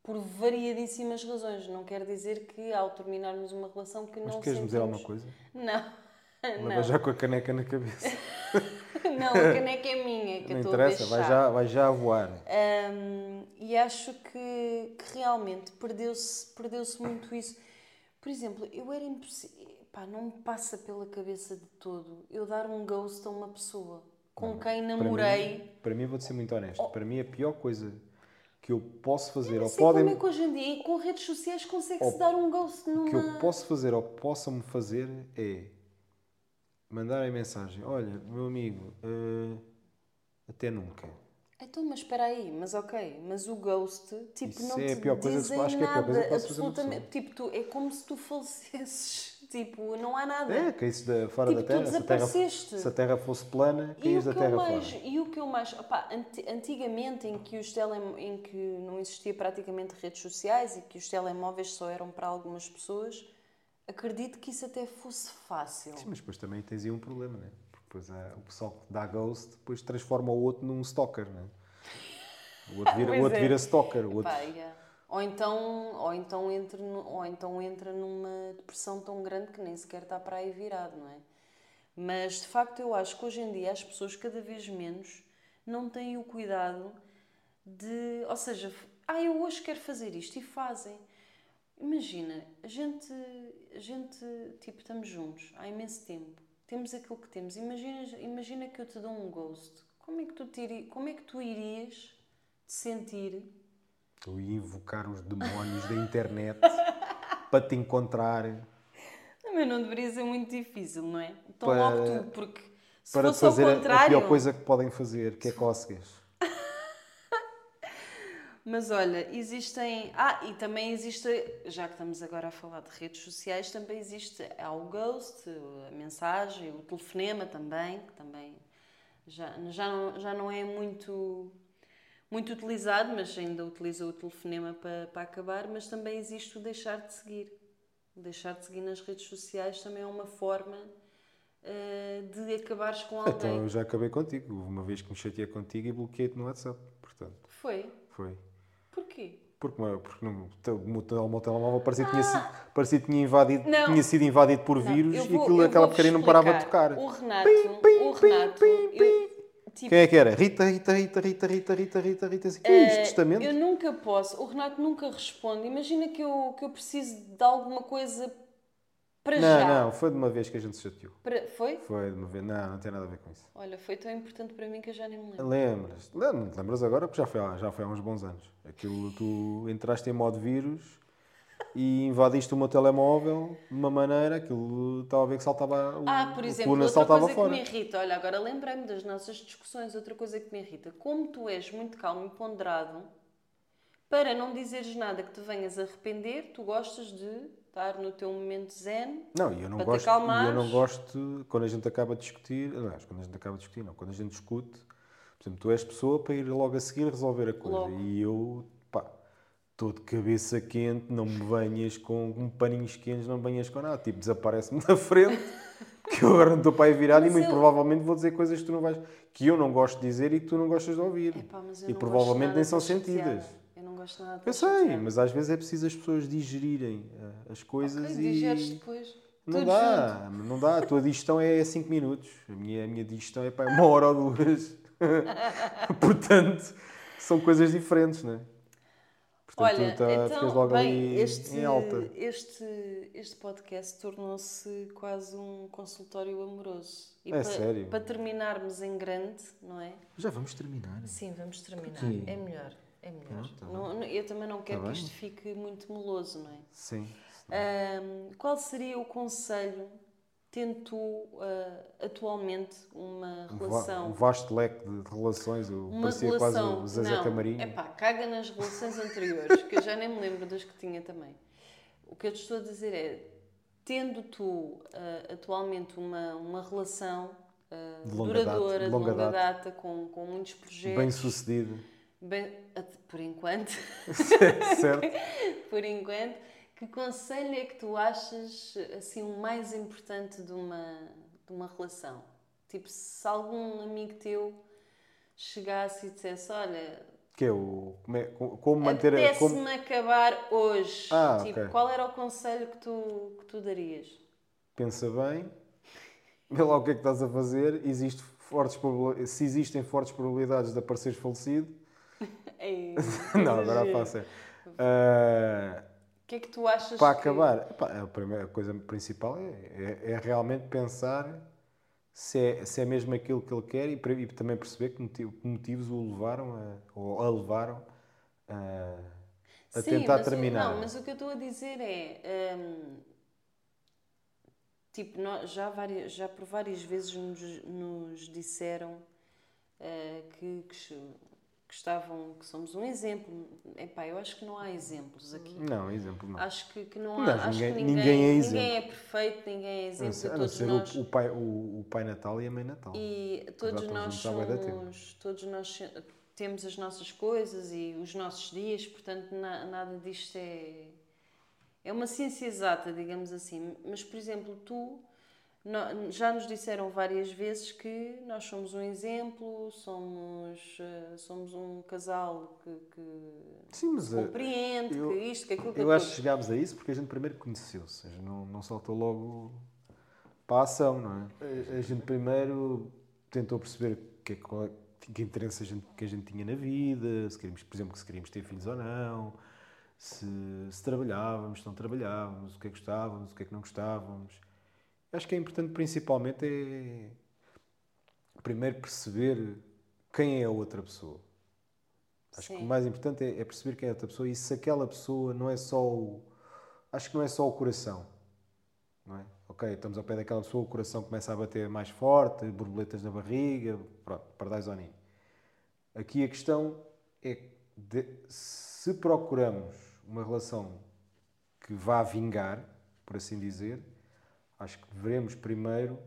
[0.03, 1.69] por variadíssimas razões.
[1.69, 5.25] Não quer dizer que ao terminarmos uma relação que Mas não dizer sentimos- alguma coisa?
[5.55, 6.01] Não.
[6.43, 6.83] Leva Não.
[6.83, 8.09] já com a caneca na cabeça.
[9.05, 11.89] não, a caneca é minha, que não eu estou a interessa, vai já, vai já
[11.89, 12.31] a voar.
[12.95, 17.59] Um, e acho que, que realmente perdeu-se perdeu muito isso.
[18.23, 19.69] Por exemplo, eu era impossível.
[19.93, 24.03] Pá, não me passa pela cabeça de todo eu dar um ghost a uma pessoa
[24.41, 25.59] com quem Para namorei.
[25.59, 26.89] mim, para mim, vou-te ser muito honesto.
[26.89, 27.93] Para mim, a pior coisa
[28.61, 31.25] que eu posso fazer, ou sei podem, como é que hoje em dia, com redes
[31.25, 33.09] sociais, consegue-se Ou- dar um ghost o numa.
[33.11, 35.65] que eu posso fazer ou possam-me fazer é
[36.89, 39.57] mandarem mensagem: Olha, meu amigo, eh,
[40.49, 41.09] até nunca.
[41.63, 44.97] Então, mas espera aí, mas ok, mas o ghost, tipo, Isso não é te a
[44.97, 47.07] pior coisa que- dizem acho que é a pior coisa que posso fazer a absolutamente.
[47.11, 49.40] Tipo, tu, é como se tu falecesses.
[49.51, 50.55] Tipo, não há nada.
[50.55, 51.87] É, caísse da, fora Tipo, da tu Terra.
[51.91, 52.19] Se a terra.
[52.21, 52.79] desapareceste.
[52.79, 55.03] Se a Terra fosse plana, E o, da Terra mais, fora.
[55.05, 55.73] e o que eu mais.
[55.73, 60.83] opá, anti- antigamente, em que, os tele, em que não existia praticamente redes sociais e
[60.83, 63.27] que os telemóveis só eram para algumas pessoas,
[63.89, 65.97] acredito que isso até fosse fácil.
[65.99, 67.51] Sim, mas depois também tens aí um problema, né?
[67.73, 71.43] Porque depois há- o pessoal que dá ghost depois transforma o outro num stalker, né?
[72.73, 73.41] O outro vira, o outro é.
[73.41, 74.07] vira stalker.
[74.07, 74.31] O outro...
[74.31, 74.77] Pá, yeah.
[75.11, 80.03] Ou então, ou, então entra, ou então entra numa depressão tão grande que nem sequer
[80.05, 81.19] está para aí virado, não é?
[81.97, 85.25] Mas de facto eu acho que hoje em dia as pessoas cada vez menos
[85.67, 86.95] não têm o cuidado
[87.67, 88.25] de.
[88.29, 88.73] Ou seja,
[89.07, 90.97] ah, eu hoje quero fazer isto e fazem.
[91.77, 93.13] Imagina, a gente,
[93.75, 94.25] a gente
[94.61, 97.57] tipo, estamos juntos há imenso tempo, temos aquilo que temos.
[97.57, 99.83] Imagina, imagina que eu te dou um ghost.
[99.99, 101.95] Como é que tu, te como é que tu irias
[102.67, 103.60] te sentir
[104.27, 106.59] Eu ia invocar os demónios da internet
[107.51, 108.45] para te encontrar,
[109.43, 111.35] Também não deveria ser muito difícil, não é?
[111.49, 112.61] Então Para- logo tu, porque
[113.03, 114.09] se para fosse ao fazer a- a contrário.
[114.09, 116.09] pior coisa que podem fazer, que é cócegas.
[118.65, 120.13] Mas olha, existem.
[120.15, 121.29] Ah, e também existe,
[121.65, 125.49] já que estamos agora a falar de redes sociais, também existe há o Ghost,
[125.89, 128.55] a mensagem, o telefonema também, que também
[129.27, 131.51] já, já, não, já não é muito,
[132.31, 136.97] muito utilizado, mas ainda utiliza o telefonema para, para acabar, mas também existe o deixar
[136.99, 137.53] de seguir.
[138.17, 140.77] O deixar de seguir nas redes sociais também é uma forma
[141.63, 143.35] eh, de acabares com alguém.
[143.37, 144.55] Então eu já acabei contigo.
[144.55, 146.79] Houve uma vez que me chateei contigo e bloqueei-te no WhatsApp.
[147.01, 147.91] Portanto, Foi?
[148.11, 148.37] foi.
[148.91, 149.39] Porquê?
[149.59, 152.43] Porque, porque no, o teu- o meu telemóvel parecia que tinha, sido,
[152.75, 153.71] parecia que tinha, invadido, Ah!
[153.71, 153.85] Não.
[153.93, 156.65] tinha sido invadido por Não, vírus eu e vou- aquilo, aquela porcaria não parava de
[156.65, 156.93] tocar.
[156.99, 159.30] O Renato, o Renato, eu,
[159.81, 160.35] tipo, Quem é que era?
[160.35, 162.49] Rita, Rita, Rita, Rita, Rita, Rita, Rita, Rita.
[162.49, 162.99] O que é isto?
[162.99, 163.43] eh, Testamento?
[163.43, 165.67] eu nunca posso, o Renato nunca responde.
[165.67, 168.33] Imagina que eu, que eu preciso de alguma coisa
[169.23, 169.69] para Não, já.
[169.85, 171.13] não, foi de uma vez que a gente se chateou.
[171.23, 171.77] Para- foi?
[171.79, 172.45] Foi de uma vez.
[172.45, 173.47] Não, não tem nada a ver com isso.
[173.55, 175.49] Olha, foi tão importante para mim que eu já nem me lembro.
[175.49, 176.11] Lembras?
[176.15, 178.51] Não, não te lembras agora porque já foi, há- já foi há uns bons anos.
[178.65, 180.99] Aquilo tu entraste em modo vírus
[181.75, 186.05] e invadiste o meu telemóvel de uma maneira, aquilo estava a ver que saltava o,
[186.09, 187.51] Ah, por exemplo, outra saltava coisa fora.
[187.55, 191.29] que me irrita, olha, agora lembrei-me das nossas discussões, outra coisa que me irrita, como
[191.29, 193.03] tu és muito calmo e ponderado,
[194.09, 197.31] para não dizeres nada que te venhas a arrepender, tu gostas de
[197.69, 199.27] estar no teu momento zen.
[199.39, 200.49] Não, eu não Para te gosto, e acalmares.
[200.49, 203.61] eu não gosto quando a gente acaba de discutir, aliás, quando a gente acaba de
[203.61, 204.81] discutir, não, quando a gente discute,
[205.39, 208.01] por exemplo, tu és pessoa para ir logo a seguir resolver a coisa Logo.
[208.01, 208.67] e eu,
[209.81, 213.81] estou de cabeça quente, não me venhas com, com paninhos quentes, não me venhas com
[213.81, 215.43] nada, tipo, desaparece-me da frente,
[216.11, 218.61] que eu agora não estou para aí virado e muito eu- provavelmente vou dizer coisas
[218.61, 218.99] que tu não vais,
[219.33, 221.35] que eu não gosto de dizer e que tu não gostas de ouvir.
[221.35, 223.43] Epá, e provavelmente nem são sentidas.
[223.75, 225.03] Eu não gosto nada de Eu sei, chateada.
[225.03, 228.33] mas às vezes é preciso as pessoas digerirem eh, as coisas Ok, e...
[228.35, 229.17] digeres depois.
[229.47, 230.77] Não Tudo dá, não dá.
[230.77, 232.29] A tua digestão é 5 minutos.
[232.51, 234.77] A minha, a minha digestão é pá, uma hora ou duas.
[235.99, 236.75] Portanto,
[237.19, 238.41] são coisas diferentes, não é?
[239.55, 242.11] Portanto, Olha, tu tá- então, ficas logo bem, ali este, em alta.
[242.15, 247.09] Este, este podcast tornou-se quase um consultório amoroso.
[247.25, 247.87] E É pa- sério?
[247.89, 249.93] Para terminarmos em grande, não é?
[250.17, 251.03] Já vamos terminar.
[251.07, 251.99] Sim, vamos terminar.
[251.99, 252.23] Sim.
[252.27, 252.73] É melhor.
[253.03, 253.45] É melhor.
[253.45, 255.03] Ah, tá Não- eu também não quero Tá que bem.
[255.03, 256.59] isto fique muito meloso, não é?
[256.73, 257.09] Sim.
[257.51, 259.89] Ahm, qual seria o conselho,
[260.51, 264.09] tendo tu ah, atualmente uma Um, relação?
[264.09, 265.71] um vasto leque de relações.
[265.71, 266.73] Eu uma parecia relação.
[266.73, 267.63] quase o Zezé não, Camarinho.
[267.63, 271.35] Epá, caga nas relações anteriores, que eu já nem me lembro das que tinha também.
[272.07, 273.25] O que eu te estou a dizer é,
[273.85, 277.31] tendo tu ah, atualmente uma, uma relação
[277.71, 279.31] ah, De longa data, duradoura, de longa data.
[279.33, 281.79] data, com, com muitos projetos, Bem sucedido.
[282.21, 282.59] bem-
[283.09, 283.71] por enquanto,
[284.81, 285.01] certo?
[285.69, 286.37] por enquanto,
[286.81, 290.99] que conselho é que tu achas assim o mais importante de uma,
[291.47, 292.25] de uma relação?
[292.69, 294.55] Tipo, se algum amigo teu
[295.37, 297.05] chegasse e dissesse, olha,
[297.37, 297.97] Que é o.
[298.03, 299.35] Como, é- co- como manter a.
[299.39, 301.09] Como, acabar hoje.
[301.13, 301.71] Ah, tipo, ok.
[301.71, 304.19] qual era o conselho que tu, que tu darias?
[304.75, 305.51] pensa bem,
[306.49, 307.87] vê lá o que é que estás a fazer.
[307.87, 308.81] Existe fortes
[309.29, 311.69] se existem fortes probabilidades de apareceres falecido.
[312.59, 312.95] Ei,
[313.45, 313.99] Não, agora exagero.
[313.99, 314.25] faça.
[316.31, 319.51] O que é que tu achas para que- acabar, a primeira coisa principal é,
[320.05, 321.27] é- é realmente pensar
[322.13, 325.49] se é, se é mesmo aquilo que ele quer e, e também perceber que que
[325.49, 327.85] motivos o levaram a, ou a levaram
[328.49, 328.99] a,
[329.75, 330.75] a Sim, tentar mas o- terminar.
[330.75, 332.55] não, mas o que eu estou a dizer é.
[332.57, 332.97] hum,
[334.93, 338.99] tipo, nós já, várias, já por várias vezes nos, nos disseram
[339.81, 340.77] eh, que, que
[341.71, 343.49] que estavam, que somos um exemplo.
[343.77, 345.55] Epá, eu acho que não há exemplos aqui.
[345.55, 346.37] Não, exemplo não.
[346.37, 347.23] Acho que, que não há.
[347.23, 348.67] Aliás, acho ninguém- que ninguém ninguém, é ninguém exemplo.
[348.67, 350.35] é perfeito, ninguém é não exemplo.
[350.35, 350.95] a não ser nós.
[350.97, 352.93] o, o pai, o, o pai Natal e a mãe Natal.
[352.97, 355.81] E todos nós somos, todos nós
[356.35, 360.89] temos as nossas coisas e os nossos dias, portanto na- nada disto é
[361.85, 363.77] é uma ciência exata, digamos assim.
[363.85, 364.99] Mas por exemplo, tu
[366.11, 372.59] já nos disseram várias vezes que nós somos um exemplo, somos eh, somos um casal
[372.65, 373.33] que, que
[373.73, 376.57] Sim, mas eh, compreende, eu- que isto, que aquilo, que eu acho que chegámos a
[376.57, 379.53] isso porque a gente primeiro conheceu, ou seja, não, não saltou logo
[380.47, 381.75] para a ação, não é?
[381.75, 382.91] A, a gente primeiro
[383.31, 384.71] tentou perceber que, qual é-
[385.13, 388.05] que interesse a gente, que a gente tinha na vida, se queríamos, por exemplo, se
[388.05, 389.35] queríamos ter filhos ou não,
[389.99, 390.27] se,
[390.71, 393.61] se trabalhávamos, se não trabalhávamos, o que é que gostávamos, o que é que não
[393.61, 394.33] gostávamos.
[395.13, 397.11] Acho que é importante principalmente é
[398.43, 399.59] primeiro perceber
[400.13, 401.21] quem é a outra pessoa.
[402.37, 402.63] Acho que Sim.
[402.63, 405.35] o mais importante é, é perceber quem é a outra pessoa e se aquela pessoa
[405.35, 406.23] não é só o.
[406.93, 408.07] Acho que não é só o coração.
[409.05, 409.27] Não é?
[409.49, 413.11] Ok, estamos ao pé daquela pessoa, o coração começa a bater mais forte, borboletas na
[413.11, 414.95] barriga, pronto, pardais ao ninho.
[415.95, 416.81] Aqui a questão
[417.23, 417.37] é
[417.77, 419.75] de- se procuramos
[420.07, 420.81] uma relação
[421.61, 422.65] que vá vingar,
[423.05, 423.83] por assim dizer,
[424.61, 425.99] acho que devemos primeiro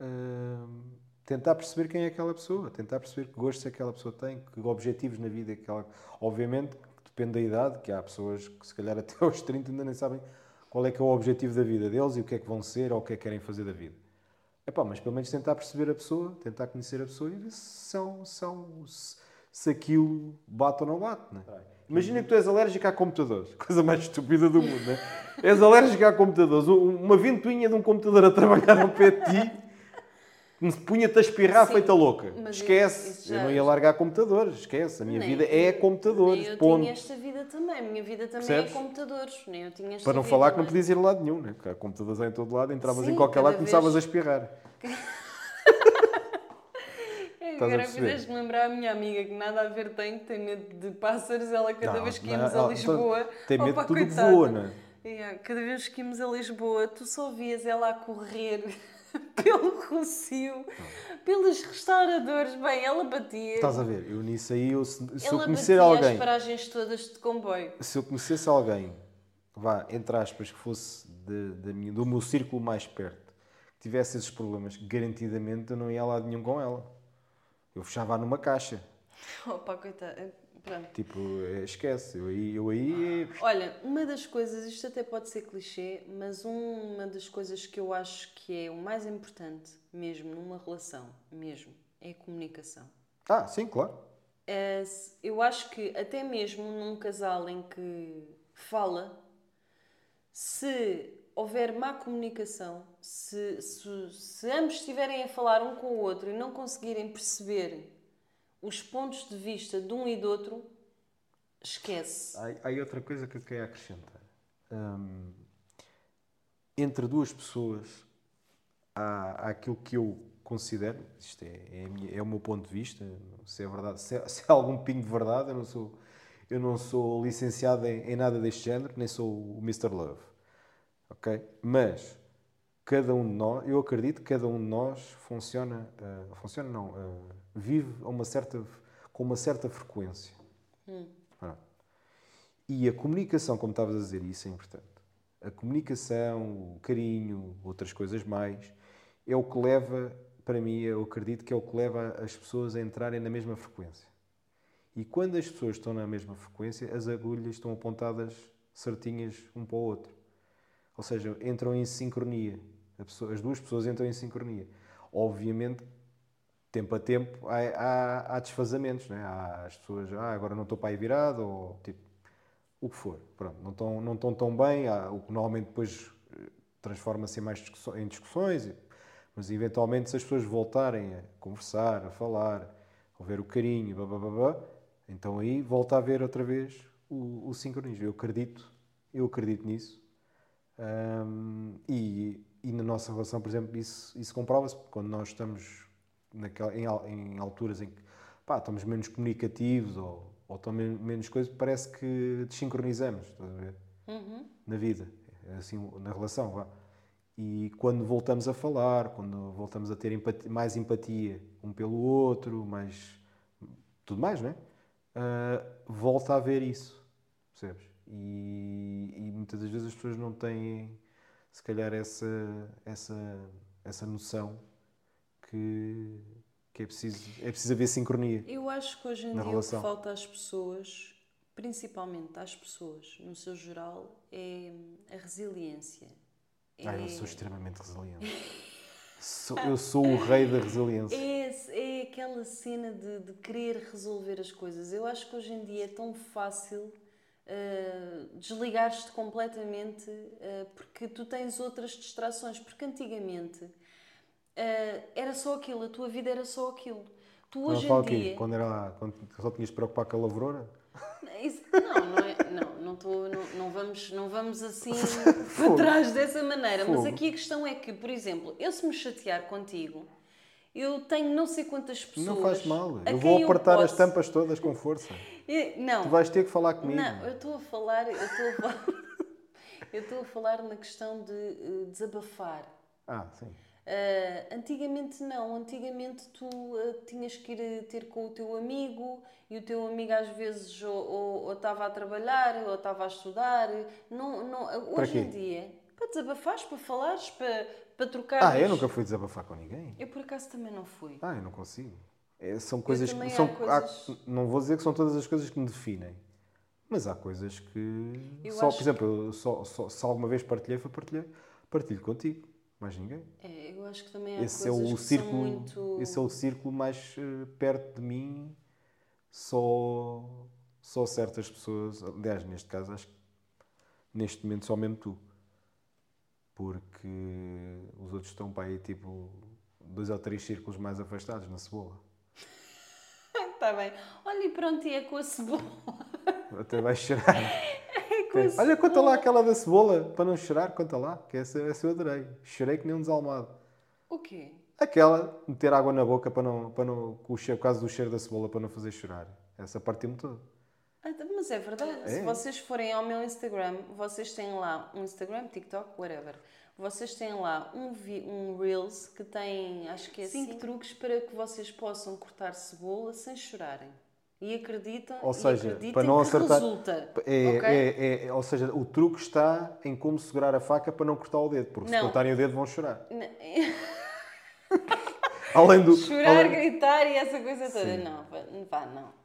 [0.00, 0.82] hum,
[1.24, 5.18] tentar perceber quem é aquela pessoa, tentar perceber que gostos aquela pessoa tem, que objetivos
[5.18, 5.86] na vida é que ela.
[6.20, 9.94] Obviamente depende da idade, que há pessoas que se calhar até aos 30 ainda nem
[9.94, 10.20] sabem
[10.68, 12.62] qual é que é o objetivo da vida deles e o que é que vão
[12.62, 13.94] ser ou o que é que querem fazer da vida.
[14.66, 17.90] Epá, mas pelo menos tentar perceber a pessoa, tentar conhecer a pessoa e ver se,
[17.90, 19.16] são, são, se,
[19.52, 21.34] se aquilo bate ou não bate.
[21.34, 21.44] Né?
[21.88, 23.48] Imagina que tu és alérgico a computadores.
[23.66, 24.98] Coisa mais estúpida do mundo, né?
[25.42, 26.66] És alérgico a computadores.
[26.68, 29.52] Um- Uma ventoinha de um computador a trabalhar ao pé de ti
[30.86, 32.32] punha-te a espirrar Sim, feita louca.
[32.50, 33.10] Esquece.
[33.10, 34.60] isso já- Eu não ia largar computadores.
[34.60, 35.02] Esquece.
[35.02, 36.46] A minha Nem- vida é computadores.
[36.48, 36.80] Eu ponto.
[36.80, 37.78] tinha esta vida também.
[37.78, 38.70] A minha vida também Percebes?
[38.70, 39.34] é computadores.
[39.46, 40.66] Nem eu tinha esta Para não falar que não é?
[40.66, 41.52] podias ir a lado nenhum, né?
[41.54, 44.08] Porque há computadores em todo lado, entravas Sim, em qualquer lado e começavas vez- a
[44.08, 44.48] espirrar.
[47.64, 48.06] Estás a Agora perceber?
[48.10, 51.50] fizeste-me lembrar a minha amiga que nada a ver tem, que tem medo de pássaros.
[51.52, 53.28] Ela, cada Não, vez que não, íamos ela- a Lisboa.
[53.48, 54.30] tem medo opa, de tudo que coitada.
[54.32, 54.70] voa, não é?
[55.06, 58.64] Yeah, cada vez que íamos a Lisboa, tu só vias ela a correr
[59.36, 60.64] pelo Rocio,
[61.24, 62.54] pelos restauradores.
[62.56, 63.54] Bem, ela batia.
[63.56, 64.06] Estás a ver?
[64.10, 67.72] Eu nisso aí, eu, se, se eu conhecer alguém, as paragens todas de comboio.
[67.80, 68.92] se eu conhecesse alguém,
[69.54, 73.32] vá, entre aspas, que fosse de, da minha- do meu círculo mais perto,
[73.78, 76.84] que tivesse esses problemas, garantidamente eu não ia a lado nenhum com ela.
[77.74, 78.82] Eu fechava numa caixa.
[79.46, 80.32] Opa, coitada.
[80.62, 80.92] Pronto.
[80.94, 82.16] Tipo, eh, esquece.
[82.18, 87.06] Eu aí, eu aí Olha, uma das coisas, isto até pode ser clichê, mas uma
[87.06, 92.12] das coisas que eu acho que é o mais importante, mesmo numa relação, mesmo, é
[92.12, 92.88] a comunicação.
[93.28, 93.98] Ah, sim, claro.
[94.46, 94.82] É,
[95.22, 99.22] eu acho que até mesmo num casal em que fala,
[100.32, 106.30] se houver má comunicação, se, se, se ambos estiverem a falar um com o outro
[106.30, 107.90] e não conseguirem perceber
[108.62, 110.64] os pontos de vista de um e do outro,
[111.62, 112.36] esquece.
[112.36, 114.20] Há, há outra coisa que eu queria acrescentar.
[114.70, 115.32] Hum,
[116.76, 118.04] entre duas pessoas
[118.94, 122.72] há, há aquilo que eu considero, isto é, é, minha- é o meu ponto de
[122.74, 123.04] vista,
[123.46, 125.98] se é verdade, se, é- se há algum pingo de verdade, eu não sou,
[126.50, 129.88] eu não sou licenciado em, em nada deste género, nem sou o Mr.
[129.94, 130.20] Love.
[131.10, 131.40] Ok?
[131.62, 132.18] Mas
[132.84, 136.94] cada um de nós, eu acredito que cada um de nós funciona, ah, funciona não,
[136.96, 138.64] ah, vive a uma certa,
[139.12, 140.34] com uma certa frequência.
[141.38, 141.58] Pronto.
[142.68, 144.84] E a comunicação, como estavas a dizer, isso é importante.
[145.42, 148.72] A comunicação, o carinho, outras coisas mais,
[149.26, 152.74] é o que leva, para mim, eu acredito que é o que leva as pessoas
[152.76, 154.08] a entrarem na mesma frequência.
[154.96, 158.34] E quando as pessoas estão na mesma frequência, as agulhas estão apontadas
[158.72, 160.23] certinhas um para o outro.
[160.96, 162.58] Ou seja, entram em sincronia.
[162.98, 164.68] As duas pessoas entram em sincronia.
[165.12, 165.84] Obviamente,
[166.74, 169.22] tempo a tempo, há, há, há desfazamentos, né?
[169.22, 172.00] há as pessoas, ah, agora não estou para aí virado, ou tipo,
[172.80, 173.18] o que for.
[173.36, 176.50] Pronto, não estão, não estão tão bem, há, o que normalmente depois eh,
[176.82, 178.74] transforma-se em mais discussões, em discussões,
[179.36, 182.68] mas eventualmente se as pessoas voltarem a conversar, a falar,
[183.18, 184.64] a ver o carinho, blá, blá, blá, blá,
[185.08, 188.04] então aí volta a haver outra vez o, o sincronismo.
[188.04, 188.70] Eu acredito,
[189.12, 190.03] eu acredito nisso.
[190.78, 195.86] Hum, e, e na nossa relação, por exemplo, isso, isso comprova-se quando nós estamos
[196.32, 196.84] naquela, em,
[197.34, 198.02] em alturas em que
[198.44, 203.54] pá, estamos menos comunicativos ou, ou estamos men- menos coisas, parece que desincronizamos, estás a
[203.54, 203.74] ver?
[204.66, 205.08] Na vida,
[205.58, 206.66] assim, na relação, vá.
[207.36, 212.64] E quando voltamos a falar, quando voltamos a ter empati- mais empatia um pelo outro,
[212.64, 213.20] mais
[214.04, 214.56] tudo mais, não é?
[215.14, 217.04] Ah, volta a haver isso,
[217.52, 217.88] percebes?
[218.16, 220.96] E, e muitas das vezes as pessoas não têm,
[221.50, 222.26] se calhar, essa,
[222.84, 223.50] essa,
[223.84, 224.60] essa noção
[225.50, 226.20] que,
[226.72, 228.44] que é, preciso, é preciso haver sincronia.
[228.46, 229.80] Eu acho que hoje em dia relação.
[229.80, 231.12] o que falta às pessoas,
[231.56, 234.72] principalmente às pessoas, no seu geral, é
[235.10, 236.06] a resiliência.
[236.78, 238.24] É, Ah, eu sou extremamente resiliente.
[239.20, 241.16] Sou- eu sou o rei da resiliência.
[241.16, 244.92] é, é aquela cena de, de querer resolver as coisas.
[244.92, 246.92] Eu acho que hoje em dia é tão fácil
[247.48, 252.58] ah, desligares-te completamente ah, porque tu tens outras distrações.
[252.58, 253.64] Porque antigamente
[254.56, 257.04] ah, era só aquilo, a tua vida era só aquilo.
[257.50, 258.36] Tu Não hoje em aqui, dia.
[258.36, 260.68] quando, era, quando só tinhas de preocupar com a lavroura?
[261.42, 264.92] Isso- não, não, é, não, não, tô, não, não vamos, não vamos assim
[265.56, 266.84] para trás dessa maneira.
[266.84, 267.08] Mas Fogo.
[267.08, 270.06] aqui a questão é que, por exemplo, eu se me chatear contigo,
[270.74, 272.26] eu tenho não sei quantas pessoas.
[272.26, 273.00] Não faz mal.
[273.06, 275.14] Eu vou apertar as posso- tampas todas com força.
[275.76, 277.00] Não, Tu vais ter que falar comigo.
[277.00, 278.84] não, eu estou a falar, eu estou a falar,
[279.92, 282.64] eu estou a falar na questão de eh, desabafar.
[283.06, 283.52] Ah, sim.
[283.86, 289.22] Ah, antigamente não, antigamente tu ah, tinhas que ir eh, ter com o teu amigo
[289.50, 293.68] e o teu amigo às vezes ou- estava a trabalhar ou estava a estudar.
[294.10, 297.66] Não, não, hoje em dia, para desabafares, para falares, para,
[297.96, 298.42] para trocar.
[298.42, 299.94] Ah, eu nunca fui desabafar com ninguém.
[299.98, 301.18] Eu por acaso também não fui.
[301.20, 301.94] Ah, eu não consigo.
[302.44, 303.22] É, são coisas que.
[303.22, 306.14] há São, coisas- há- não vou dizer que são todas as coisas que me definem.
[306.90, 308.38] Mas há coisas que.
[308.44, 311.24] Eu Só, por exemplo, eu só, só- se alguma vez partilhei, foi partilhei.
[311.70, 312.46] Partilho contigo.
[312.78, 313.22] Mais ninguém.
[313.42, 315.36] É, eu acho que também há Esse é coisas o que círculo.
[315.36, 315.98] muito.
[316.02, 318.54] Esse é o círculo mais eh, perto de mim.
[319.30, 320.22] Só.
[320.82, 323.14] só certas pessoas, aliás, neste caso, acho que
[324.12, 325.18] neste momento só mesmo tu.
[326.54, 327.08] Porque
[327.98, 329.30] os outros estão para aí tipo
[329.80, 331.98] dois ou três círculos mais afastados na cebola.
[333.64, 333.92] Está bem.
[334.26, 335.62] Olha, e pronto, e é com a cebola.
[336.60, 337.34] Até vais chorar.
[337.34, 341.38] É com a Olha, conta lá aquela da cebola, para não chorar, conta lá, que
[341.38, 342.26] essa, essa eu adorei.
[342.42, 343.48] Chorei que nem um desalmado.
[344.10, 344.52] O quê?
[344.78, 347.88] Aquela, meter água na boca para não, para não, com o cheiro, por causa do
[347.88, 349.26] cheiro da cebola, para não fazer chorar.
[349.56, 350.38] Essa partiu-me toda.
[351.02, 352.10] Ah, tá, Mas é verdade.
[352.10, 352.22] Se É.
[352.22, 356.34] vocês forem ao meu Instagram, vocês têm lá um Instagram, TikTok, whatever.
[356.76, 361.20] Vocês têm lá um, vi- um Reels que tem, acho que é 5 truques para
[361.20, 363.88] que vocês possam cortar cebola sem chorarem.
[364.40, 366.60] E acreditam, Ou e seja, acreditem para não que acertar.
[366.60, 367.12] resulta.
[367.24, 367.62] É, ok?
[367.62, 371.38] é, é- ou seja, o truque está em como segurar a faca para não cortar
[371.38, 372.02] o dedo, porque se Não.
[372.02, 373.06] cortarem o dedo vão chorar.
[375.54, 375.96] Além do.
[375.96, 377.84] Chorar, além- gritar e essa coisa toda.
[377.84, 377.98] Sim.
[378.02, 378.24] Não,
[378.68, 379.23] vá, não.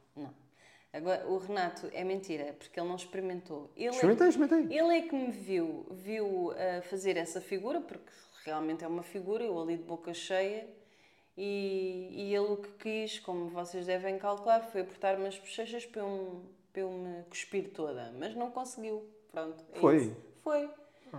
[0.92, 3.70] Agora, o Renato é mentira, porque ele não experimentou.
[3.76, 4.76] Ele Experimentei, é, experimentei.
[4.78, 8.10] Ele é que me viu, viu a fazer essa figura, porque
[8.44, 10.66] realmente é uma figura, eu ali de boca cheia,
[11.36, 12.70] e, e ele o que
[13.06, 17.70] quis, como vocês devem calcular, foi apertar-me as bochechas para eu, para eu me cuspir
[17.70, 19.04] toda, mas não conseguiu.
[19.30, 19.64] Pronto.
[19.72, 19.96] é Foi?
[19.98, 20.16] isso.
[20.42, 20.68] Foi.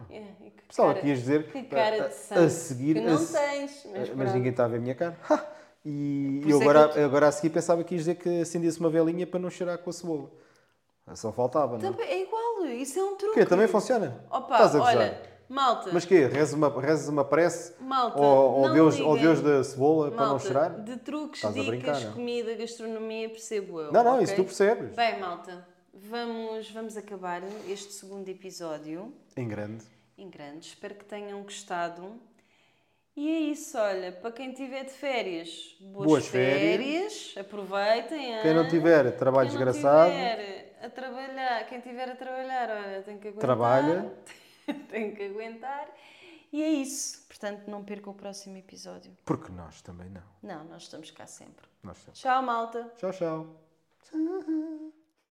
[0.10, 2.94] É, e que Pensava cara- que ias dizer que a- cara a- de a seguir-
[2.96, 5.18] Que a não se- tens, mas, Mas, ninguém está a ver a minha cara.
[5.30, 5.46] Ha!
[5.84, 8.90] E eu é agora, que agora a seguir pensava que ias dizer que acendia-se uma
[8.90, 10.30] velinha para não chorar com a cebola.
[11.16, 12.04] Só faltava, não é?
[12.04, 13.34] É igual, isso é um O truque.
[13.40, 13.46] quê?
[13.46, 14.24] Também funciona?
[14.30, 14.96] Opa, Estás a gozar?
[14.98, 16.26] olha, malta, Mas quê?
[16.28, 19.22] Rezes uma, rezes uma prece Malta, ao, ao não Deus, ao liguem.
[19.34, 20.70] Deus da cebola para não malta, chorar?
[20.84, 22.14] de truques, Estás dicas, não?
[22.14, 23.92] comida, gastronomia, percebo eu.
[23.92, 24.24] Não, não, ok?
[24.24, 24.96] isso tu percebes.
[24.96, 29.84] Bem, malta, vamos, vamos acabar este segundo episódio Em grande.
[30.18, 30.68] em grande.
[30.68, 32.14] Espero que tenham gostado.
[33.16, 37.36] E é isso, olha, para quem estiver de férias, boas, Boas férias.
[37.38, 38.42] aproveitem.
[38.42, 40.12] Quem não tiver trabalho Quem não desgraçado.
[40.12, 43.42] tiver a trabalhar, quem estiver a trabalhar, olha, tem que aguentar.
[43.42, 44.14] Trabalha.
[44.90, 45.90] tem que aguentar.
[46.54, 47.26] E é isso.
[47.28, 49.16] Portanto, não perca o próximo episódio.
[49.26, 50.24] Porque nós também não.
[50.42, 51.66] Não, nós estamos cá sempre.
[51.84, 52.14] Nós sempre.
[52.14, 52.92] Tchau, malta.
[52.98, 54.91] Tchau, tchau.